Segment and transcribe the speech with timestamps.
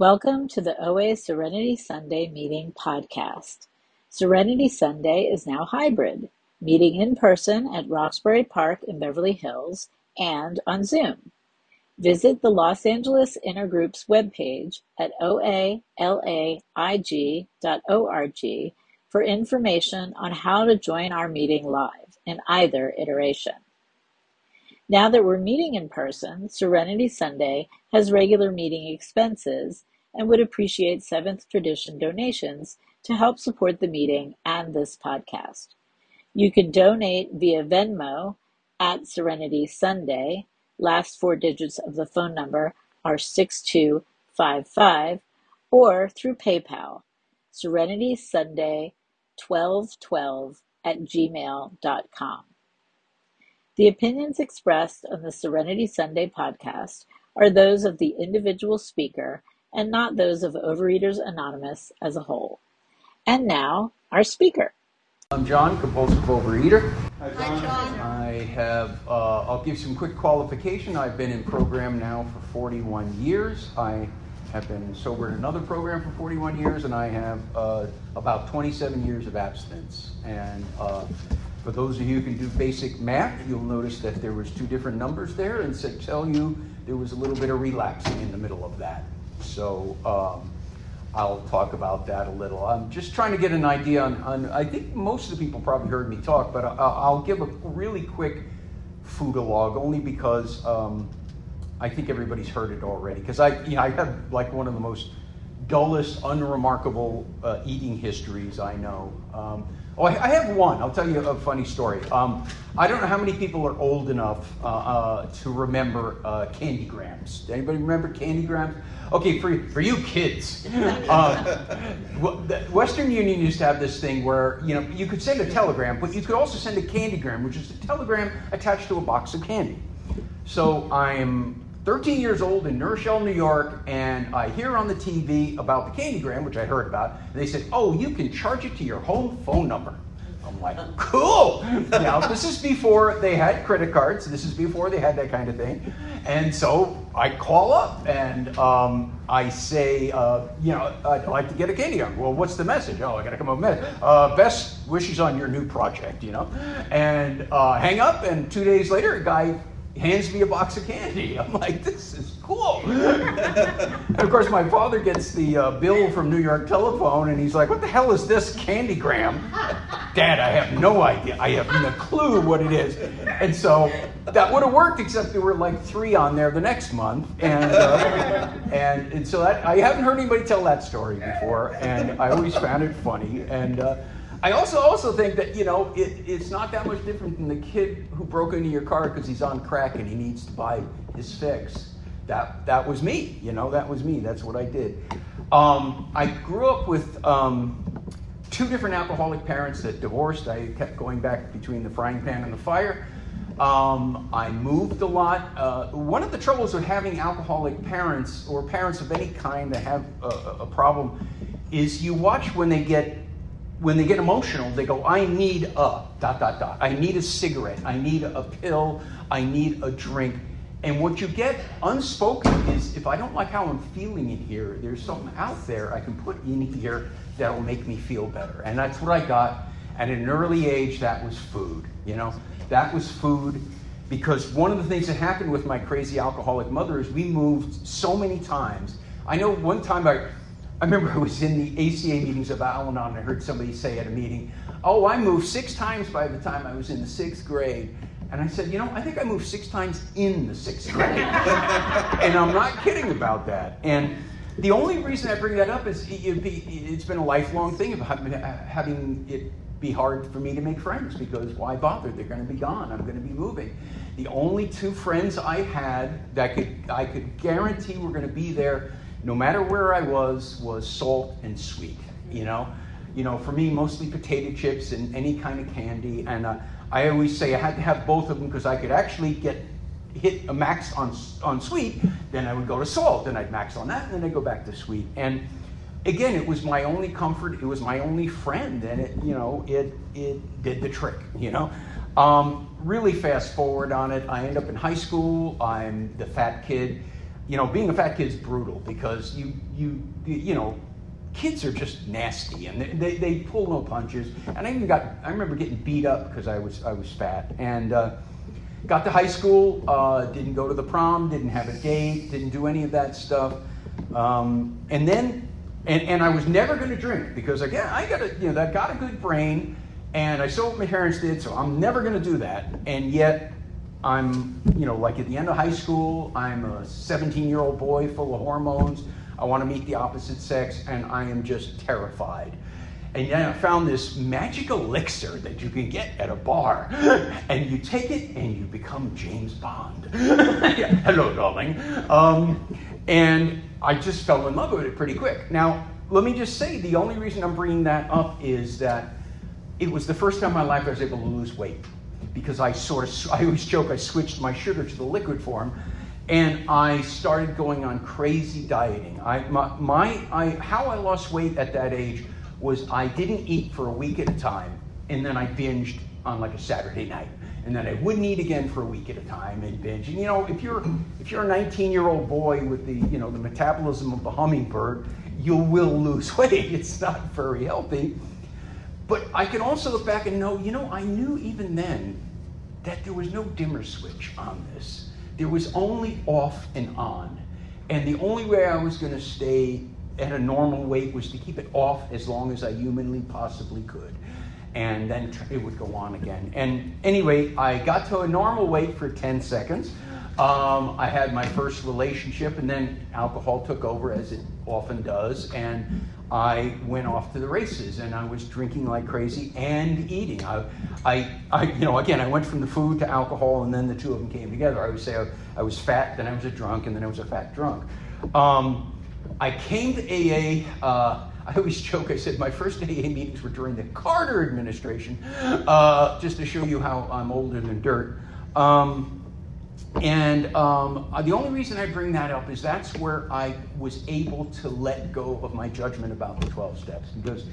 [0.00, 3.66] Welcome to the OA Serenity Sunday Meeting podcast.
[4.08, 6.28] Serenity Sunday is now hybrid,
[6.60, 11.32] meeting in person at Roxbury Park in Beverly Hills and on Zoom.
[11.98, 15.48] Visit the Los Angeles Intergroup's webpage at oalaig.org
[19.08, 23.54] for information on how to join our meeting live in either iteration.
[24.90, 29.84] Now that we're meeting in person, Serenity Sunday has regular meeting expenses
[30.14, 35.68] and would appreciate Seventh Tradition donations to help support the meeting and this podcast.
[36.32, 38.36] You can donate via Venmo
[38.80, 40.46] at Serenity Sunday.
[40.78, 42.72] Last four digits of the phone number
[43.04, 45.20] are 6255
[45.70, 47.02] or through PayPal,
[47.50, 48.94] Serenity Sunday
[49.46, 52.44] 1212 at gmail.com.
[53.78, 57.04] The opinions expressed on the Serenity Sunday podcast
[57.36, 62.58] are those of the individual speaker and not those of Overeaters Anonymous as a whole.
[63.24, 64.74] And now, our speaker.
[65.30, 66.92] I'm John, compulsive overeater.
[67.20, 68.00] Hi, John.
[68.00, 70.96] I have, uh, I'll give some quick qualification.
[70.96, 73.70] I've been in program now for 41 years.
[73.78, 74.08] I
[74.52, 77.86] have been sober in another program for 41 years, and I have uh,
[78.16, 80.16] about 27 years of abstinence.
[80.24, 81.04] And uh,
[81.62, 84.66] for those of you who can do basic math, you'll notice that there was two
[84.66, 86.56] different numbers there, and to tell you
[86.86, 89.04] there was a little bit of relapsing in the middle of that.
[89.40, 90.50] So um,
[91.14, 92.64] I'll talk about that a little.
[92.64, 95.60] I'm just trying to get an idea on, on I think most of the people
[95.60, 98.44] probably heard me talk, but I'll, I'll give a really quick
[99.04, 101.08] foodalog only because um,
[101.80, 103.20] I think everybody's heard it already.
[103.20, 105.10] Because I, you know, I have like one of the most
[105.66, 109.12] dullest, unremarkable uh, eating histories I know.
[109.34, 109.66] Um,
[109.98, 110.80] Oh, I have one.
[110.80, 112.00] I'll tell you a funny story.
[112.10, 112.46] Um,
[112.76, 116.84] I don't know how many people are old enough uh, uh, to remember uh, Candy
[116.84, 117.50] Grams.
[117.50, 118.76] Anybody remember Candy Grams?
[119.10, 121.66] Okay, for, for you kids, uh,
[122.70, 125.98] Western Union used to have this thing where you know you could send a telegram,
[125.98, 129.34] but you could also send a candygram, which is a telegram attached to a box
[129.34, 129.82] of candy.
[130.44, 134.94] So I'm 13 years old in New Rochelle, New York, and I hear on the
[134.94, 138.66] TV about the Candygram, which I heard about, and they said, oh, you can charge
[138.66, 139.94] it to your home phone number.
[140.44, 141.62] I'm like, cool.
[141.90, 144.26] now, this is before they had credit cards.
[144.26, 145.90] This is before they had that kind of thing.
[146.26, 151.54] And so I call up and um, I say, uh, you know, I'd like to
[151.54, 152.18] get a Candygram.
[152.18, 153.00] Well, what's the message?
[153.00, 153.98] Oh, I got to come up with a message.
[154.02, 156.50] Uh, best wishes on your new project, you know?
[156.90, 159.58] And uh, hang up, and two days later, a guy
[159.98, 161.38] hands me a box of candy.
[161.38, 162.82] I'm like, this is cool.
[162.86, 167.54] and of course, my father gets the uh, bill from New York Telephone, and he's
[167.54, 169.38] like, what the hell is this Candygram?
[170.14, 171.36] Dad, I have no idea.
[171.38, 172.96] I have no clue what it is.
[173.26, 173.92] And so
[174.24, 177.28] that would have worked, except there were like three on there the next month.
[177.40, 182.20] And, uh, and, and so that, I haven't heard anybody tell that story before, and
[182.20, 183.42] I always found it funny.
[183.48, 183.96] And uh,
[184.42, 187.66] I also also think that you know it, it's not that much different than the
[187.66, 190.82] kid who broke into your car because he's on crack and he needs to buy
[191.16, 191.94] his fix.
[192.26, 193.38] That that was me.
[193.42, 194.20] You know that was me.
[194.20, 195.02] That's what I did.
[195.50, 197.84] Um, I grew up with um,
[198.50, 200.46] two different alcoholic parents that divorced.
[200.46, 203.06] I kept going back between the frying pan and the fire.
[203.58, 205.50] Um, I moved a lot.
[205.56, 209.82] Uh, one of the troubles with having alcoholic parents or parents of any kind that
[209.82, 210.26] have a,
[210.60, 211.26] a problem
[211.72, 213.18] is you watch when they get
[213.80, 216.78] when they get emotional, they go, I need a dot, dot, dot.
[216.80, 217.80] I need a cigarette.
[217.84, 219.00] I need a pill.
[219.30, 220.34] I need a drink.
[220.82, 224.78] And what you get unspoken is if I don't like how I'm feeling in here,
[224.80, 228.62] there's something out there I can put in here that'll make me feel better.
[228.64, 229.64] And that's what I got.
[229.96, 231.84] At an early age, that was food.
[232.06, 232.32] You know,
[232.68, 233.60] that was food
[234.08, 237.86] because one of the things that happened with my crazy alcoholic mother is we moved
[237.86, 238.96] so many times.
[239.26, 240.28] I know one time I,
[240.80, 243.72] I remember I was in the ACA meetings of Al Anon and I heard somebody
[243.72, 244.52] say at a meeting,
[244.84, 247.96] Oh, I moved six times by the time I was in the sixth grade.
[248.30, 251.18] And I said, You know, I think I moved six times in the sixth grade.
[251.18, 253.80] and I'm not kidding about that.
[253.82, 254.18] And
[254.58, 259.26] the only reason I bring that up is it's been a lifelong thing of having
[259.28, 262.10] it be hard for me to make friends because why bother?
[262.10, 262.92] They're going to be gone.
[262.92, 263.76] I'm going to be moving.
[264.16, 268.52] The only two friends I had that could I could guarantee were going to be
[268.52, 268.92] there
[269.28, 271.98] no matter where I was, was salt and sweet.
[272.32, 272.66] You know,
[273.14, 276.24] you know, for me, mostly potato chips and any kind of candy.
[276.26, 276.56] And uh,
[276.90, 279.58] I always say I had to have both of them because I could actually get
[280.14, 282.00] hit a max on on sweet.
[282.32, 284.40] Then I would go to salt, and I'd max on that, and then I'd go
[284.40, 285.06] back to sweet.
[285.16, 285.46] And
[286.06, 287.52] again, it was my only comfort.
[287.60, 291.16] It was my only friend, and it, you know, it it did the trick.
[291.38, 291.70] You know.
[292.16, 294.28] Um, really fast forward on it.
[294.28, 295.56] I end up in high school.
[295.62, 297.02] I'm the fat kid
[297.48, 300.78] you know, being a fat kid's brutal because you, you, you know,
[301.32, 304.32] kids are just nasty and they, they, they, pull no punches.
[304.48, 307.54] And I even got, I remember getting beat up because I was, I was fat.
[307.58, 308.16] And uh,
[308.86, 312.50] got to high school, uh, didn't go to the prom, didn't have a date, didn't
[312.50, 313.54] do any of that stuff.
[314.14, 315.48] Um, and then,
[315.86, 318.60] and, and I was never going to drink because again, I got a, you know,
[318.60, 319.76] I got a good brain
[320.12, 322.66] and I saw what my parents did, so I'm never going to do that.
[322.86, 323.52] And yet,
[324.04, 327.78] I'm, you know, like at the end of high school, I'm a 17 year old
[327.78, 329.02] boy full of hormones.
[329.38, 332.56] I want to meet the opposite sex, and I am just terrified.
[333.14, 336.88] And then I found this magic elixir that you can get at a bar,
[337.48, 340.04] and you take it and you become James Bond.
[340.12, 341.80] hello, darling.
[342.10, 345.50] Um, and I just fell in love with it pretty quick.
[345.50, 349.14] Now, let me just say the only reason I'm bringing that up is that
[349.78, 351.84] it was the first time in my life I was able to lose weight
[352.34, 355.78] because I sort of, I always joke, I switched my sugar to the liquid form
[356.28, 359.18] and I started going on crazy dieting.
[359.24, 362.24] I, my, my I, how I lost weight at that age
[362.60, 364.78] was I didn't eat for a week at a time
[365.08, 367.28] and then I binged on like a Saturday night.
[367.64, 370.08] And then I wouldn't eat again for a week at a time and binge.
[370.08, 370.82] And you know, if you're
[371.20, 374.30] if you're a 19 year old boy with the you know the metabolism of the
[374.30, 375.06] hummingbird,
[375.38, 376.52] you will lose weight.
[376.52, 378.16] It's not very healthy.
[379.08, 382.20] But I can also look back and know, you know, I knew even then
[382.84, 385.10] that there was no dimmer switch on this.
[385.38, 387.40] There was only off and on.
[387.88, 389.84] And the only way I was going to stay
[390.18, 393.82] at a normal weight was to keep it off as long as I humanly possibly
[393.82, 394.14] could.
[394.74, 396.52] And then it would go on again.
[396.54, 399.92] And anyway, I got to a normal weight for 10 seconds.
[400.38, 405.52] Um, I had my first relationship, and then alcohol took over, as it often does.
[405.52, 410.44] And I went off to the races and I was drinking like crazy and eating.
[410.44, 410.64] I,
[411.04, 413.94] I, I, you know, again, I went from the food to alcohol and then the
[413.94, 414.84] two of them came together.
[414.84, 415.26] I would say I,
[415.56, 417.84] I was fat, then I was a drunk, and then I was a fat drunk.
[418.34, 419.00] Um,
[419.40, 420.66] I came to AA.
[420.84, 425.16] Uh, I always joke, I said my first AA meetings were during the Carter administration,
[425.66, 428.20] uh, just to show you how I'm older than dirt.
[428.54, 429.17] Um,
[430.02, 434.06] and um, uh, the only reason I bring that up is that's where I was
[434.08, 437.08] able to let go of my judgment about the 12 steps.
[437.10, 437.44] Because,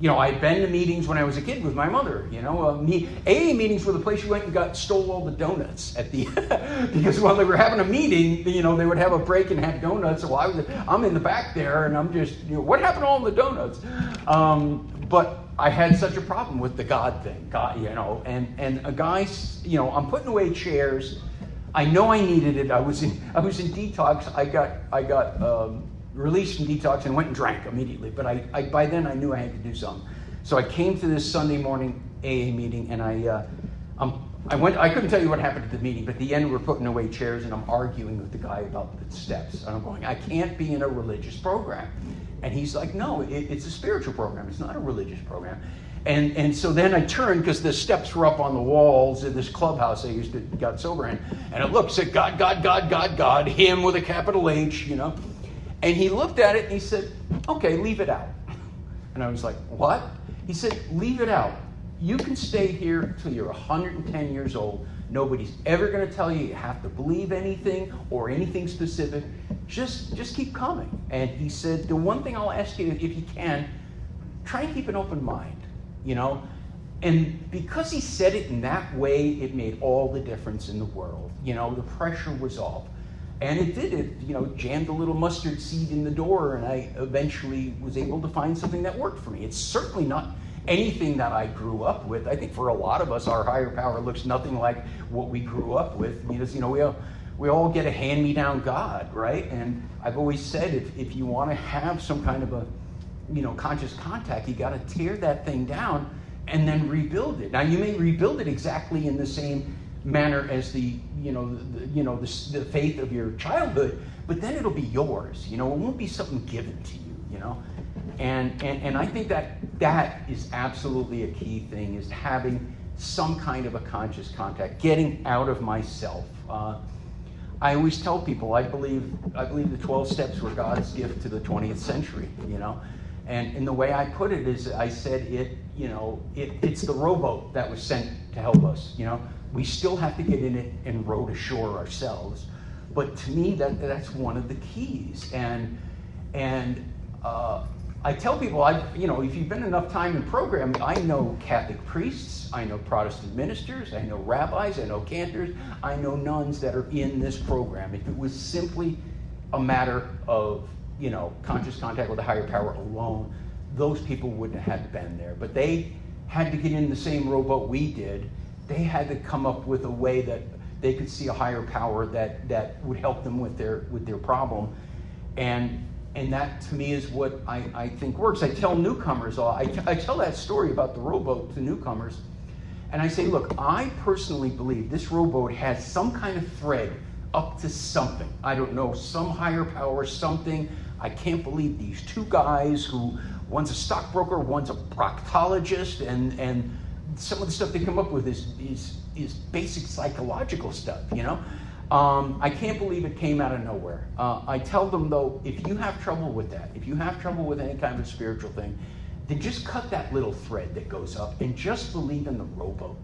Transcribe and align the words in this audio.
you 0.00 0.08
know, 0.08 0.18
I'd 0.18 0.40
been 0.40 0.62
to 0.62 0.68
meetings 0.68 1.06
when 1.06 1.18
I 1.18 1.24
was 1.24 1.36
a 1.36 1.42
kid 1.42 1.62
with 1.62 1.74
my 1.74 1.88
mother. 1.88 2.28
You 2.30 2.42
know, 2.42 2.68
uh, 2.68 2.74
me, 2.76 3.08
AA 3.26 3.54
meetings 3.54 3.84
were 3.84 3.92
the 3.92 4.00
place 4.00 4.24
you 4.24 4.30
went 4.30 4.44
and 4.44 4.52
got 4.52 4.76
stole 4.76 5.10
all 5.12 5.24
the 5.24 5.32
donuts 5.32 5.96
at 5.96 6.10
the 6.10 6.24
because 6.92 7.20
while 7.20 7.36
they 7.36 7.44
were 7.44 7.56
having 7.56 7.80
a 7.80 7.84
meeting, 7.84 8.46
you 8.48 8.62
know, 8.62 8.76
they 8.76 8.86
would 8.86 8.98
have 8.98 9.12
a 9.12 9.18
break 9.18 9.50
and 9.50 9.64
have 9.64 9.80
donuts. 9.80 10.22
So 10.22 10.34
I 10.34 10.48
was, 10.48 10.64
I'm 10.88 11.04
in 11.04 11.14
the 11.14 11.20
back 11.20 11.54
there 11.54 11.86
and 11.86 11.96
I'm 11.96 12.12
just, 12.12 12.42
you 12.44 12.56
know, 12.56 12.60
what 12.60 12.80
happened 12.80 13.04
to 13.04 13.08
all 13.08 13.20
the 13.20 13.30
donuts? 13.30 13.80
Um, 14.26 14.88
but 15.08 15.48
I 15.58 15.70
had 15.70 15.96
such 15.96 16.16
a 16.16 16.20
problem 16.20 16.58
with 16.58 16.76
the 16.76 16.84
God 16.84 17.22
thing, 17.22 17.48
God, 17.50 17.80
you 17.80 17.90
know, 17.90 18.22
and 18.24 18.52
and 18.58 18.80
a 18.84 18.90
guy, 18.90 19.28
you 19.62 19.76
know, 19.76 19.92
I'm 19.92 20.08
putting 20.08 20.28
away 20.28 20.52
chairs 20.52 21.20
I 21.74 21.84
know 21.84 22.12
I 22.12 22.20
needed 22.20 22.56
it. 22.56 22.70
I 22.70 22.80
was 22.80 23.02
in 23.02 23.20
I 23.34 23.40
was 23.40 23.60
in 23.60 23.68
detox. 23.68 24.34
I 24.36 24.44
got 24.44 24.70
I 24.92 25.02
got 25.02 25.40
um, 25.42 25.84
released 26.14 26.56
from 26.56 26.66
detox 26.66 27.06
and 27.06 27.14
went 27.14 27.28
and 27.28 27.36
drank 27.36 27.66
immediately. 27.66 28.10
But 28.10 28.26
I, 28.26 28.44
I, 28.52 28.62
by 28.62 28.86
then 28.86 29.06
I 29.06 29.14
knew 29.14 29.32
I 29.32 29.38
had 29.38 29.52
to 29.52 29.58
do 29.58 29.74
something. 29.74 30.06
So 30.42 30.58
I 30.58 30.62
came 30.62 30.98
to 31.00 31.06
this 31.06 31.30
Sunday 31.30 31.56
morning 31.56 32.02
AA 32.22 32.52
meeting 32.52 32.90
and 32.90 33.00
I 33.02 33.26
uh, 33.26 33.46
um, 33.98 34.28
I 34.48 34.56
went. 34.56 34.76
I 34.76 34.92
couldn't 34.92 35.08
tell 35.08 35.22
you 35.22 35.28
what 35.28 35.38
happened 35.38 35.64
at 35.64 35.70
the 35.70 35.78
meeting, 35.78 36.04
but 36.04 36.14
at 36.14 36.20
the 36.20 36.34
end 36.34 36.50
we're 36.50 36.58
putting 36.58 36.86
away 36.86 37.08
chairs 37.08 37.44
and 37.44 37.54
I'm 37.54 37.68
arguing 37.70 38.18
with 38.18 38.32
the 38.32 38.38
guy 38.38 38.60
about 38.60 38.98
the 38.98 39.16
steps. 39.16 39.62
And 39.64 39.76
I'm 39.76 39.84
going, 39.84 40.04
I 40.04 40.14
can't 40.14 40.58
be 40.58 40.74
in 40.74 40.82
a 40.82 40.88
religious 40.88 41.36
program. 41.36 41.88
And 42.42 42.52
he's 42.52 42.74
like, 42.74 42.94
No, 42.94 43.22
it, 43.22 43.30
it's 43.30 43.66
a 43.66 43.70
spiritual 43.70 44.12
program. 44.14 44.48
It's 44.48 44.60
not 44.60 44.76
a 44.76 44.80
religious 44.80 45.20
program. 45.20 45.62
And, 46.04 46.36
and 46.36 46.54
so 46.54 46.72
then 46.72 46.94
I 46.94 47.04
turned 47.04 47.42
because 47.42 47.62
the 47.62 47.72
steps 47.72 48.14
were 48.16 48.26
up 48.26 48.40
on 48.40 48.54
the 48.54 48.60
walls 48.60 49.22
in 49.22 49.34
this 49.34 49.48
clubhouse 49.48 50.04
I 50.04 50.08
used 50.08 50.32
to 50.32 50.40
got 50.40 50.80
sober 50.80 51.06
in. 51.06 51.18
And 51.52 51.62
it 51.62 51.70
looked, 51.70 51.92
said 51.92 52.12
God, 52.12 52.38
God, 52.38 52.62
God, 52.62 52.90
God, 52.90 53.16
God, 53.16 53.46
him 53.46 53.82
with 53.82 53.94
a 53.94 54.02
capital 54.02 54.50
H, 54.50 54.86
you 54.86 54.96
know. 54.96 55.14
And 55.82 55.96
he 55.96 56.08
looked 56.08 56.40
at 56.40 56.56
it 56.56 56.64
and 56.64 56.72
he 56.72 56.80
said, 56.80 57.12
okay, 57.48 57.76
leave 57.76 58.00
it 58.00 58.08
out. 58.08 58.28
And 59.14 59.22
I 59.22 59.28
was 59.28 59.44
like, 59.44 59.56
what? 59.68 60.02
He 60.46 60.54
said, 60.54 60.78
leave 60.90 61.20
it 61.20 61.28
out. 61.28 61.52
You 62.00 62.16
can 62.16 62.34
stay 62.34 62.66
here 62.66 63.02
until 63.02 63.32
you're 63.32 63.46
110 63.46 64.32
years 64.32 64.56
old. 64.56 64.86
Nobody's 65.08 65.52
ever 65.66 65.88
going 65.88 66.08
to 66.08 66.12
tell 66.12 66.32
you 66.32 66.46
you 66.46 66.54
have 66.54 66.82
to 66.82 66.88
believe 66.88 67.30
anything 67.30 67.92
or 68.10 68.28
anything 68.28 68.66
specific. 68.66 69.22
Just, 69.68 70.16
just 70.16 70.34
keep 70.34 70.52
coming. 70.52 71.00
And 71.10 71.30
he 71.30 71.48
said, 71.48 71.86
the 71.86 71.94
one 71.94 72.24
thing 72.24 72.36
I'll 72.36 72.50
ask 72.50 72.78
you, 72.78 72.88
if 72.88 73.02
you 73.02 73.22
can, 73.34 73.68
try 74.44 74.62
and 74.62 74.74
keep 74.74 74.88
an 74.88 74.96
open 74.96 75.22
mind 75.22 75.61
you 76.04 76.14
know? 76.14 76.42
And 77.02 77.50
because 77.50 77.90
he 77.90 78.00
said 78.00 78.34
it 78.34 78.46
in 78.46 78.60
that 78.60 78.94
way, 78.96 79.30
it 79.30 79.54
made 79.54 79.82
all 79.82 80.12
the 80.12 80.20
difference 80.20 80.68
in 80.68 80.78
the 80.78 80.84
world. 80.84 81.32
You 81.44 81.54
know, 81.54 81.74
the 81.74 81.82
pressure 81.82 82.32
was 82.34 82.58
off. 82.58 82.84
And 83.40 83.58
it 83.58 83.74
did. 83.74 83.92
It, 83.92 84.20
you 84.20 84.34
know, 84.34 84.46
jammed 84.56 84.88
a 84.88 84.92
little 84.92 85.14
mustard 85.14 85.60
seed 85.60 85.90
in 85.90 86.04
the 86.04 86.12
door, 86.12 86.54
and 86.54 86.64
I 86.64 86.92
eventually 86.96 87.74
was 87.80 87.96
able 87.96 88.20
to 88.22 88.28
find 88.28 88.56
something 88.56 88.84
that 88.84 88.96
worked 88.96 89.18
for 89.18 89.30
me. 89.30 89.44
It's 89.44 89.56
certainly 89.56 90.04
not 90.04 90.36
anything 90.68 91.16
that 91.16 91.32
I 91.32 91.46
grew 91.48 91.82
up 91.82 92.06
with. 92.06 92.28
I 92.28 92.36
think 92.36 92.54
for 92.54 92.68
a 92.68 92.74
lot 92.74 93.00
of 93.00 93.10
us, 93.10 93.26
our 93.26 93.42
higher 93.42 93.70
power 93.70 94.00
looks 94.00 94.24
nothing 94.24 94.58
like 94.58 94.86
what 95.10 95.28
we 95.28 95.40
grew 95.40 95.74
up 95.74 95.96
with. 95.96 96.26
Because, 96.28 96.54
you 96.54 96.60
know, 96.60 96.70
we 96.70 96.82
all, 96.82 96.94
we 97.36 97.48
all 97.48 97.68
get 97.68 97.84
a 97.84 97.90
hand 97.90 98.22
me 98.22 98.32
down 98.32 98.60
God, 98.60 99.12
right? 99.12 99.50
And 99.50 99.88
I've 100.04 100.16
always 100.16 100.40
said 100.40 100.72
if, 100.72 100.96
if 100.96 101.16
you 101.16 101.26
want 101.26 101.50
to 101.50 101.56
have 101.56 102.00
some 102.00 102.22
kind 102.24 102.44
of 102.44 102.52
a 102.52 102.64
you 103.32 103.42
know, 103.42 103.52
conscious 103.54 103.94
contact, 103.94 104.48
you 104.48 104.54
got 104.54 104.70
to 104.70 104.94
tear 104.94 105.16
that 105.18 105.44
thing 105.44 105.64
down 105.64 106.18
and 106.48 106.66
then 106.66 106.88
rebuild 106.88 107.40
it. 107.40 107.52
Now, 107.52 107.60
you 107.60 107.78
may 107.78 107.94
rebuild 107.94 108.40
it 108.40 108.48
exactly 108.48 109.06
in 109.06 109.16
the 109.16 109.26
same 109.26 109.76
manner 110.04 110.48
as 110.50 110.72
the, 110.72 110.94
you 111.20 111.32
know, 111.32 111.54
the, 111.54 111.86
you 111.88 112.02
know, 112.02 112.16
the, 112.16 112.58
the 112.58 112.64
faith 112.64 112.98
of 112.98 113.12
your 113.12 113.32
childhood, 113.32 114.02
but 114.26 114.40
then 114.40 114.54
it'll 114.54 114.70
be 114.70 114.82
yours. 114.82 115.46
You 115.48 115.56
know, 115.56 115.72
it 115.72 115.78
won't 115.78 115.96
be 115.96 116.06
something 116.06 116.44
given 116.46 116.80
to 116.82 116.94
you. 116.94 117.00
You 117.30 117.38
know, 117.38 117.62
and 118.18 118.62
and 118.62 118.82
and 118.82 118.96
I 118.96 119.06
think 119.06 119.28
that 119.28 119.56
that 119.78 120.28
is 120.28 120.50
absolutely 120.52 121.24
a 121.24 121.28
key 121.28 121.60
thing 121.70 121.94
is 121.94 122.10
having 122.10 122.76
some 122.96 123.38
kind 123.38 123.64
of 123.64 123.74
a 123.74 123.80
conscious 123.80 124.30
contact, 124.30 124.80
getting 124.80 125.24
out 125.26 125.48
of 125.48 125.62
myself. 125.62 126.26
Uh, 126.48 126.76
I 127.60 127.74
always 127.74 128.02
tell 128.02 128.20
people 128.20 128.54
I 128.54 128.62
believe 128.62 129.10
I 129.34 129.44
believe 129.44 129.70
the 129.70 129.78
12 129.78 130.08
steps 130.08 130.40
were 130.40 130.50
God's 130.50 130.92
gift 130.92 131.22
to 131.22 131.28
the 131.28 131.40
20th 131.40 131.78
century. 131.78 132.28
You 132.48 132.58
know, 132.58 132.80
and, 133.26 133.56
and 133.56 133.66
the 133.66 133.72
way 133.72 133.92
I 133.92 134.06
put 134.06 134.32
it 134.32 134.48
is, 134.48 134.70
I 134.70 134.88
said 134.88 135.22
it, 135.22 135.56
you 135.76 135.88
know, 135.88 136.22
it, 136.34 136.52
it's 136.62 136.82
the 136.82 136.92
rowboat 136.92 137.52
that 137.54 137.70
was 137.70 137.82
sent 137.82 138.10
to 138.34 138.40
help 138.40 138.64
us. 138.64 138.94
You 138.96 139.06
know, 139.06 139.20
we 139.52 139.64
still 139.64 139.96
have 139.96 140.16
to 140.16 140.22
get 140.22 140.42
in 140.42 140.56
it 140.56 140.72
and 140.84 141.06
row 141.06 141.26
to 141.26 141.34
shore 141.34 141.78
ourselves. 141.78 142.46
But 142.94 143.16
to 143.18 143.30
me, 143.30 143.54
that 143.54 143.80
that's 143.80 144.10
one 144.14 144.36
of 144.36 144.48
the 144.48 144.54
keys. 144.56 145.30
And 145.32 145.78
and 146.34 146.92
uh, 147.24 147.64
I 148.04 148.12
tell 148.12 148.38
people, 148.38 148.62
I 148.62 148.84
you 148.94 149.06
know, 149.06 149.22
if 149.22 149.34
you've 149.34 149.48
been 149.48 149.62
enough 149.62 149.90
time 149.92 150.16
in 150.16 150.22
programming, 150.24 150.82
I 150.82 150.94
know 151.02 151.36
Catholic 151.40 151.84
priests, 151.86 152.50
I 152.52 152.64
know 152.64 152.78
Protestant 152.78 153.34
ministers, 153.34 153.94
I 153.94 154.02
know 154.02 154.16
rabbis, 154.16 154.78
I 154.78 154.84
know 154.84 155.00
cantors, 155.00 155.54
I 155.82 155.96
know 155.96 156.16
nuns 156.16 156.60
that 156.60 156.74
are 156.74 156.88
in 156.90 157.20
this 157.20 157.38
program. 157.38 157.94
If 157.94 158.06
it 158.06 158.16
was 158.16 158.34
simply 158.34 158.98
a 159.52 159.60
matter 159.60 160.08
of, 160.26 160.68
you 161.00 161.10
know, 161.10 161.32
conscious 161.42 161.78
contact 161.78 162.10
with 162.10 162.18
a 162.18 162.22
higher 162.22 162.46
power 162.46 162.74
alone, 162.74 163.32
those 163.74 164.00
people 164.02 164.30
wouldn't 164.30 164.60
have 164.60 164.92
been 164.92 165.16
there. 165.18 165.36
But 165.38 165.54
they 165.54 165.92
had 166.28 166.50
to 166.52 166.56
get 166.58 166.72
in 166.72 166.88
the 166.88 166.96
same 166.96 167.28
rowboat 167.28 167.68
we 167.68 167.92
did. 167.92 168.30
They 168.68 168.82
had 168.82 169.08
to 169.08 169.16
come 169.16 169.46
up 169.46 169.66
with 169.66 169.84
a 169.84 169.90
way 169.90 170.22
that 170.22 170.42
they 170.80 170.94
could 170.94 171.08
see 171.08 171.28
a 171.28 171.32
higher 171.32 171.62
power 171.62 172.06
that, 172.06 172.48
that 172.48 172.82
would 172.84 172.98
help 172.98 173.22
them 173.24 173.40
with 173.40 173.56
their 173.56 173.86
with 173.90 174.04
their 174.04 174.18
problem. 174.18 174.74
And 175.36 175.86
and 176.14 176.32
that 176.32 176.60
to 176.62 176.74
me 176.74 176.92
is 176.92 177.08
what 177.08 177.40
I, 177.46 177.64
I 177.74 177.88
think 177.88 178.18
works. 178.18 178.42
I 178.42 178.50
tell 178.50 178.76
newcomers, 178.76 179.38
I, 179.38 179.60
I 179.86 179.94
tell 179.94 180.18
that 180.18 180.36
story 180.36 180.70
about 180.70 180.94
the 180.94 181.00
rowboat 181.00 181.54
to 181.54 181.60
newcomers, 181.60 182.18
and 182.92 183.00
I 183.00 183.08
say, 183.08 183.26
look, 183.26 183.54
I 183.56 183.90
personally 184.00 184.50
believe 184.50 184.90
this 184.90 185.10
rowboat 185.10 185.52
has 185.54 185.84
some 185.84 186.12
kind 186.12 186.36
of 186.36 186.46
thread 186.54 186.92
up 187.32 187.58
to 187.62 187.68
something. 187.70 188.30
I 188.44 188.54
don't 188.54 188.74
know, 188.74 188.92
some 188.92 189.30
higher 189.30 189.64
power, 189.64 190.04
something. 190.04 190.68
I 191.02 191.10
can't 191.10 191.42
believe 191.42 191.78
these 191.78 192.00
two 192.02 192.24
guys 192.28 192.84
who 192.84 193.18
one's 193.48 193.70
a 193.70 193.74
stockbroker, 193.74 194.38
one's 194.38 194.70
a 194.70 194.74
proctologist, 194.74 196.06
and 196.06 196.38
and 196.38 196.78
some 197.16 197.40
of 197.42 197.46
the 197.46 197.52
stuff 197.52 197.72
they 197.72 197.84
come 197.84 197.98
up 197.98 198.12
with 198.12 198.28
is 198.28 198.54
is 198.60 198.98
is 199.16 199.34
basic 199.34 199.86
psychological 199.86 200.72
stuff, 200.72 201.00
you 201.12 201.24
know. 201.24 201.38
Um, 201.90 202.38
I 202.40 202.48
can't 202.48 202.78
believe 202.78 203.04
it 203.04 203.18
came 203.18 203.40
out 203.40 203.52
of 203.52 203.62
nowhere. 203.64 204.06
Uh, 204.16 204.40
I 204.46 204.58
tell 204.58 204.88
them 204.88 205.10
though, 205.10 205.42
if 205.44 205.66
you 205.66 205.76
have 205.76 206.02
trouble 206.02 206.32
with 206.32 206.50
that, 206.52 206.70
if 206.74 206.86
you 206.86 206.94
have 206.94 207.20
trouble 207.20 207.44
with 207.44 207.60
any 207.60 207.78
kind 207.78 208.00
of 208.00 208.06
spiritual 208.06 208.50
thing, 208.52 208.78
then 209.28 209.40
just 209.40 209.64
cut 209.64 209.90
that 209.90 210.12
little 210.12 210.32
thread 210.32 210.74
that 210.74 210.88
goes 210.88 211.16
up 211.16 211.40
and 211.40 211.56
just 211.56 211.92
believe 211.92 212.26
in 212.26 212.38
the 212.38 212.44
rowboat. 212.44 212.96